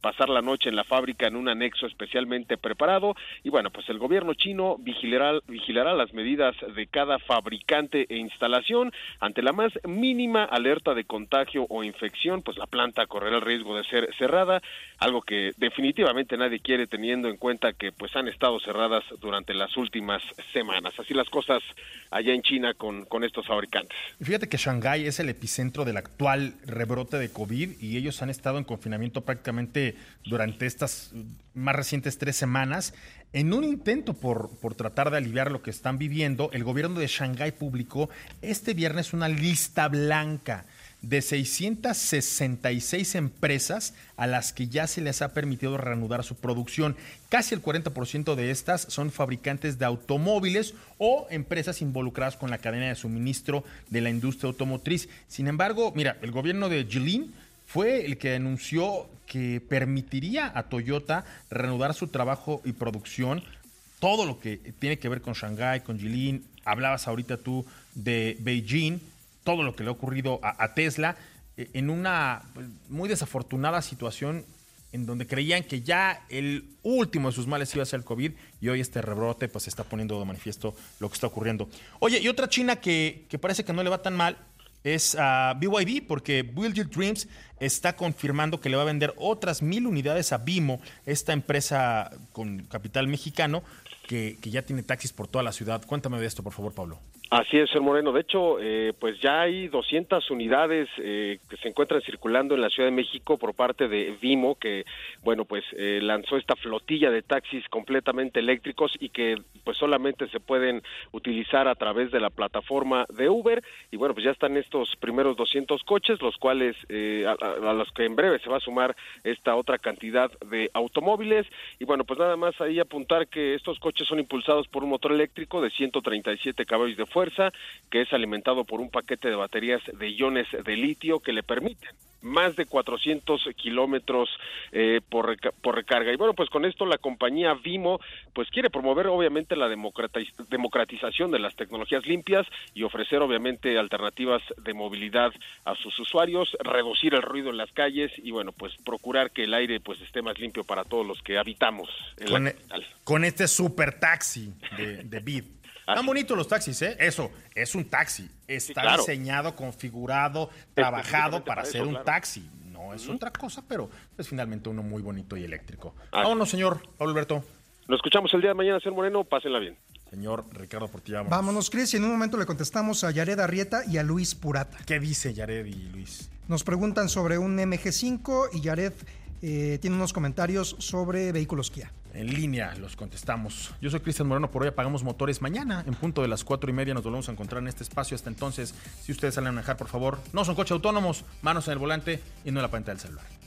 pasar 0.00 0.28
la 0.28 0.42
noche 0.42 0.68
en 0.68 0.76
la 0.76 0.84
fábrica 0.84 1.26
en 1.26 1.36
un 1.36 1.48
anexo 1.48 1.86
especialmente 1.86 2.56
preparado 2.56 3.14
y 3.42 3.50
bueno, 3.50 3.70
pues 3.70 3.88
el 3.88 3.98
gobierno 3.98 4.34
chino 4.34 4.76
vigilará, 4.78 5.38
vigilará 5.46 5.94
las 5.94 6.12
medidas 6.12 6.54
de 6.74 6.86
cada 6.86 7.18
fabricante 7.18 8.06
e 8.08 8.16
instalación 8.16 8.92
ante 9.20 9.42
la 9.42 9.52
más 9.52 9.72
mínima 9.86 10.44
alerta 10.44 10.94
de 10.94 11.04
contagio 11.04 11.66
o 11.68 11.84
infección, 11.84 12.42
pues 12.42 12.58
la 12.58 12.66
planta 12.66 13.06
correrá 13.06 13.36
el 13.36 13.42
riesgo 13.42 13.76
de 13.76 13.84
ser 13.84 14.08
cerrada, 14.18 14.60
algo 14.98 15.22
que 15.22 15.52
definitivamente 15.56 16.36
nadie 16.36 16.60
quiere 16.60 16.86
teniendo 16.86 17.28
en 17.28 17.36
cuenta 17.36 17.72
que 17.72 17.92
pues 17.92 18.14
han 18.16 18.28
estado 18.28 18.60
cerradas 18.60 19.04
durante 19.20 19.54
las 19.54 19.76
últimas 19.76 20.22
semanas. 20.52 20.98
Así 20.98 21.14
las 21.14 21.30
cosas 21.30 21.62
allá 22.10 22.32
en 22.32 22.42
China 22.42 22.74
con, 22.74 23.04
con 23.04 23.24
estos 23.24 23.46
fabricantes. 23.46 23.77
Fíjate 24.20 24.48
que 24.48 24.56
Shanghái 24.56 25.06
es 25.06 25.20
el 25.20 25.28
epicentro 25.28 25.84
del 25.84 25.96
actual 25.96 26.54
rebrote 26.64 27.18
de 27.18 27.30
COVID 27.30 27.80
y 27.80 27.96
ellos 27.96 28.20
han 28.22 28.30
estado 28.30 28.58
en 28.58 28.64
confinamiento 28.64 29.22
prácticamente 29.22 29.96
durante 30.24 30.66
estas 30.66 31.12
más 31.54 31.74
recientes 31.74 32.18
tres 32.18 32.36
semanas. 32.36 32.94
En 33.32 33.52
un 33.52 33.64
intento 33.64 34.14
por, 34.14 34.50
por 34.58 34.74
tratar 34.74 35.10
de 35.10 35.18
aliviar 35.18 35.52
lo 35.52 35.62
que 35.62 35.70
están 35.70 35.98
viviendo, 35.98 36.50
el 36.52 36.64
gobierno 36.64 36.98
de 36.98 37.06
Shanghái 37.06 37.52
publicó 37.52 38.08
este 38.42 38.74
viernes 38.74 39.12
una 39.12 39.28
lista 39.28 39.88
blanca 39.88 40.64
de 41.02 41.22
666 41.22 43.14
empresas 43.14 43.94
a 44.16 44.26
las 44.26 44.52
que 44.52 44.66
ya 44.66 44.86
se 44.86 45.00
les 45.00 45.22
ha 45.22 45.32
permitido 45.32 45.76
reanudar 45.76 46.24
su 46.24 46.34
producción. 46.34 46.96
Casi 47.28 47.54
el 47.54 47.62
40% 47.62 48.34
de 48.34 48.50
estas 48.50 48.82
son 48.82 49.12
fabricantes 49.12 49.78
de 49.78 49.84
automóviles 49.84 50.74
o 50.98 51.26
empresas 51.30 51.82
involucradas 51.82 52.36
con 52.36 52.50
la 52.50 52.58
cadena 52.58 52.88
de 52.88 52.96
suministro 52.96 53.64
de 53.90 54.00
la 54.00 54.10
industria 54.10 54.48
automotriz. 54.48 55.08
Sin 55.28 55.46
embargo, 55.46 55.92
mira, 55.94 56.16
el 56.20 56.32
gobierno 56.32 56.68
de 56.68 56.84
Jilin 56.84 57.32
fue 57.66 58.06
el 58.06 58.18
que 58.18 58.34
anunció 58.34 59.06
que 59.26 59.60
permitiría 59.60 60.50
a 60.54 60.64
Toyota 60.64 61.24
reanudar 61.50 61.94
su 61.94 62.08
trabajo 62.08 62.62
y 62.64 62.72
producción. 62.72 63.44
Todo 64.00 64.24
lo 64.24 64.40
que 64.40 64.56
tiene 64.78 64.98
que 64.98 65.08
ver 65.08 65.20
con 65.20 65.34
Shanghái, 65.34 65.80
con 65.80 65.98
Jilin, 65.98 66.44
hablabas 66.64 67.06
ahorita 67.06 67.36
tú 67.36 67.64
de 67.94 68.36
Beijing, 68.40 69.00
todo 69.48 69.62
lo 69.62 69.74
que 69.74 69.82
le 69.82 69.88
ha 69.88 69.92
ocurrido 69.92 70.40
a, 70.42 70.74
Tesla 70.74 71.16
eh, 71.56 71.70
en 71.72 71.88
una 71.88 72.42
pues, 72.52 72.66
muy 72.90 73.08
desafortunada 73.08 73.80
situación 73.80 74.44
en 74.92 75.06
donde 75.06 75.26
creían 75.26 75.62
que 75.62 75.80
ya 75.80 76.26
el 76.28 76.68
último 76.82 77.30
de 77.30 77.34
sus 77.34 77.46
males 77.46 77.74
iba 77.74 77.82
a 77.82 77.86
ser 77.86 78.00
el 78.00 78.04
COVID 78.04 78.32
y 78.60 78.68
hoy 78.68 78.82
este 78.82 79.00
rebrote 79.00 79.48
pues 79.48 79.66
está 79.66 79.84
poniendo 79.84 80.18
de 80.18 80.26
manifiesto 80.26 80.74
lo 81.00 81.08
que 81.08 81.14
está 81.14 81.28
ocurriendo. 81.28 81.66
Oye, 81.98 82.18
y 82.20 82.28
otra 82.28 82.50
China 82.50 82.76
que, 82.76 83.26
parece 83.40 83.64
que 83.64 83.72
no 83.72 83.82
le 83.82 83.88
va 83.88 84.02
tan 84.02 84.16
mal 84.16 84.36
es 84.84 85.16
a 85.18 85.54
BYD 85.54 86.06
porque 86.06 86.42
Build 86.42 86.74
Your 86.74 86.90
Dreams 86.90 87.26
está 87.58 87.96
confirmando 87.96 88.60
que 88.60 88.68
le 88.68 88.76
va 88.76 88.82
a 88.82 88.84
vender 88.84 89.14
otras 89.16 89.62
mil 89.62 89.86
unidades 89.86 90.30
a 90.34 90.36
Bimo, 90.36 90.78
esta 91.06 91.32
empresa 91.32 92.10
con 92.32 92.64
capital 92.64 93.08
mexicano 93.08 93.62
que, 94.06 94.36
que 94.42 94.50
ya 94.50 94.60
tiene 94.60 94.82
taxis 94.82 95.14
por 95.14 95.26
toda 95.26 95.42
la 95.42 95.52
ciudad. 95.52 95.82
Cuéntame 95.86 96.20
de 96.20 96.26
esto, 96.26 96.42
por 96.42 96.52
favor, 96.52 96.74
Pablo. 96.74 96.98
Así 97.30 97.58
es, 97.58 97.68
señor 97.68 97.82
Moreno. 97.82 98.12
De 98.12 98.22
hecho, 98.22 98.56
eh, 98.58 98.94
pues 98.98 99.20
ya 99.20 99.42
hay 99.42 99.68
200 99.68 100.30
unidades 100.30 100.88
eh, 100.96 101.38
que 101.50 101.58
se 101.58 101.68
encuentran 101.68 102.00
circulando 102.00 102.54
en 102.54 102.62
la 102.62 102.70
Ciudad 102.70 102.88
de 102.88 102.96
México 102.96 103.36
por 103.36 103.52
parte 103.52 103.86
de 103.86 104.16
Vimo, 104.18 104.54
que, 104.54 104.86
bueno, 105.22 105.44
pues 105.44 105.62
eh, 105.76 106.00
lanzó 106.02 106.38
esta 106.38 106.56
flotilla 106.56 107.10
de 107.10 107.20
taxis 107.20 107.68
completamente 107.68 108.40
eléctricos 108.40 108.92
y 108.98 109.10
que 109.10 109.36
pues 109.62 109.76
solamente 109.76 110.26
se 110.28 110.40
pueden 110.40 110.82
utilizar 111.12 111.68
a 111.68 111.74
través 111.74 112.10
de 112.12 112.20
la 112.20 112.30
plataforma 112.30 113.04
de 113.10 113.28
Uber. 113.28 113.62
Y 113.90 113.98
bueno, 113.98 114.14
pues 114.14 114.24
ya 114.24 114.30
están 114.30 114.56
estos 114.56 114.96
primeros 114.96 115.36
200 115.36 115.84
coches, 115.84 116.22
los 116.22 116.38
cuales, 116.38 116.76
a, 117.26 117.68
a, 117.68 117.74
los 117.74 117.92
que 117.92 118.06
en 118.06 118.16
breve 118.16 118.38
se 118.38 118.48
va 118.48 118.56
a 118.56 118.60
sumar 118.60 118.96
esta 119.22 119.54
otra 119.54 119.76
cantidad 119.76 120.30
de 120.46 120.70
automóviles. 120.72 121.46
Y 121.78 121.84
bueno, 121.84 122.04
pues 122.04 122.18
nada 122.18 122.38
más 122.38 122.58
ahí 122.62 122.80
apuntar 122.80 123.28
que 123.28 123.54
estos 123.54 123.78
coches 123.80 124.08
son 124.08 124.18
impulsados 124.18 124.66
por 124.66 124.82
un 124.82 124.88
motor 124.88 125.12
eléctrico 125.12 125.60
de 125.60 125.68
137 125.68 126.64
caballos 126.64 126.96
de 126.96 127.04
fuerza 127.04 127.17
fuerza, 127.18 127.52
que 127.90 128.02
es 128.02 128.12
alimentado 128.12 128.64
por 128.64 128.80
un 128.80 128.90
paquete 128.90 129.28
de 129.28 129.34
baterías 129.34 129.82
de 129.92 130.08
iones 130.12 130.46
de 130.52 130.76
litio 130.76 131.18
que 131.18 131.32
le 131.32 131.42
permiten 131.42 131.90
más 132.22 132.56
de 132.56 132.66
400 132.66 133.48
kilómetros 133.56 134.28
eh, 134.72 135.00
por, 135.08 135.36
por 135.60 135.76
recarga. 135.76 136.12
Y 136.12 136.16
bueno, 136.16 136.34
pues 136.34 136.50
con 136.50 136.64
esto 136.64 136.84
la 136.86 136.98
compañía 136.98 137.54
Vimo 137.54 138.00
pues 138.32 138.50
quiere 138.50 138.70
promover 138.70 139.06
obviamente 139.06 139.56
la 139.56 139.68
democratización 139.68 141.30
de 141.30 141.38
las 141.38 141.54
tecnologías 141.54 142.06
limpias 142.06 142.46
y 142.74 142.82
ofrecer 142.82 143.20
obviamente 143.22 143.78
alternativas 143.78 144.42
de 144.56 144.74
movilidad 144.74 145.32
a 145.64 145.74
sus 145.76 145.98
usuarios, 145.98 146.56
reducir 146.60 147.14
el 147.14 147.22
ruido 147.22 147.50
en 147.50 147.56
las 147.56 147.72
calles 147.72 148.12
y 148.16 148.30
bueno, 148.30 148.52
pues 148.52 148.74
procurar 148.84 149.30
que 149.30 149.44
el 149.44 149.54
aire 149.54 149.80
pues 149.80 150.00
esté 150.00 150.22
más 150.22 150.38
limpio 150.38 150.64
para 150.64 150.84
todos 150.84 151.06
los 151.06 151.22
que 151.22 151.38
habitamos 151.38 151.88
en 152.16 152.28
con, 152.28 152.44
la 152.44 152.50
e 152.50 152.56
con 153.04 153.24
este 153.24 153.48
super 153.48 153.98
taxi 153.98 154.52
de, 154.76 155.04
de 155.04 155.20
están 155.88 156.06
bonitos 156.06 156.36
los 156.36 156.48
taxis, 156.48 156.82
¿eh? 156.82 156.96
Eso, 157.00 157.30
es 157.54 157.74
un 157.74 157.84
taxi. 157.86 158.28
Está 158.46 158.96
diseñado, 158.96 159.54
configurado, 159.56 160.50
trabajado 160.74 161.44
para 161.44 161.64
ser 161.64 161.82
un 161.82 162.02
taxi. 162.04 162.48
No 162.70 162.94
es 162.94 163.08
otra 163.08 163.32
cosa, 163.32 163.62
pero 163.66 163.90
es 164.16 164.28
finalmente 164.28 164.68
uno 164.68 164.82
muy 164.82 165.02
bonito 165.02 165.36
y 165.36 165.44
eléctrico. 165.44 165.94
Vámonos, 166.12 166.50
señor 166.50 166.80
Pablo 166.96 167.12
Alberto. 167.12 167.44
Nos 167.88 167.96
escuchamos 167.96 168.32
el 168.34 168.40
día 168.40 168.50
de 168.50 168.54
mañana, 168.54 168.78
señor 168.80 168.94
Moreno. 168.96 169.24
Pásenla 169.24 169.58
bien. 169.58 169.76
Señor 170.10 170.44
Ricardo 170.52 170.88
Portilla. 170.88 171.22
Vámonos, 171.22 171.70
Cris, 171.70 171.92
y 171.94 171.96
en 171.98 172.04
un 172.04 172.10
momento 172.10 172.36
le 172.36 172.46
contestamos 172.46 173.04
a 173.04 173.10
Yared 173.10 173.40
Arrieta 173.40 173.82
y 173.86 173.98
a 173.98 174.02
Luis 174.02 174.34
Purata. 174.34 174.78
¿Qué 174.86 175.00
dice 175.00 175.34
Yared 175.34 175.66
y 175.66 175.88
Luis? 175.90 176.30
Nos 176.48 176.64
preguntan 176.64 177.08
sobre 177.08 177.36
un 177.36 177.58
MG5 177.58 178.50
y 178.54 178.60
Yared 178.60 178.94
eh, 179.42 179.78
tiene 179.80 179.96
unos 179.96 180.12
comentarios 180.12 180.76
sobre 180.78 181.32
vehículos 181.32 181.70
Kia. 181.70 181.92
En 182.14 182.32
línea 182.32 182.74
los 182.76 182.96
contestamos. 182.96 183.74
Yo 183.80 183.90
soy 183.90 184.00
Cristian 184.00 184.28
Moreno, 184.28 184.50
por 184.50 184.62
hoy 184.62 184.68
apagamos 184.68 185.04
motores. 185.04 185.42
Mañana, 185.42 185.84
en 185.86 185.94
punto 185.94 186.22
de 186.22 186.28
las 186.28 186.42
cuatro 186.42 186.70
y 186.70 186.72
media, 186.72 186.94
nos 186.94 187.04
volvemos 187.04 187.28
a 187.28 187.32
encontrar 187.32 187.62
en 187.62 187.68
este 187.68 187.82
espacio. 187.82 188.14
Hasta 188.14 188.30
entonces, 188.30 188.74
si 189.02 189.12
ustedes 189.12 189.34
salen 189.34 189.48
a 189.48 189.52
manejar, 189.52 189.76
por 189.76 189.88
favor, 189.88 190.18
no 190.32 190.44
son 190.44 190.54
coches 190.54 190.72
autónomos, 190.72 191.24
manos 191.42 191.68
en 191.68 191.72
el 191.72 191.78
volante 191.78 192.20
y 192.44 192.50
no 192.50 192.60
en 192.60 192.62
la 192.62 192.70
pantalla 192.70 192.94
del 192.94 193.02
celular. 193.02 193.37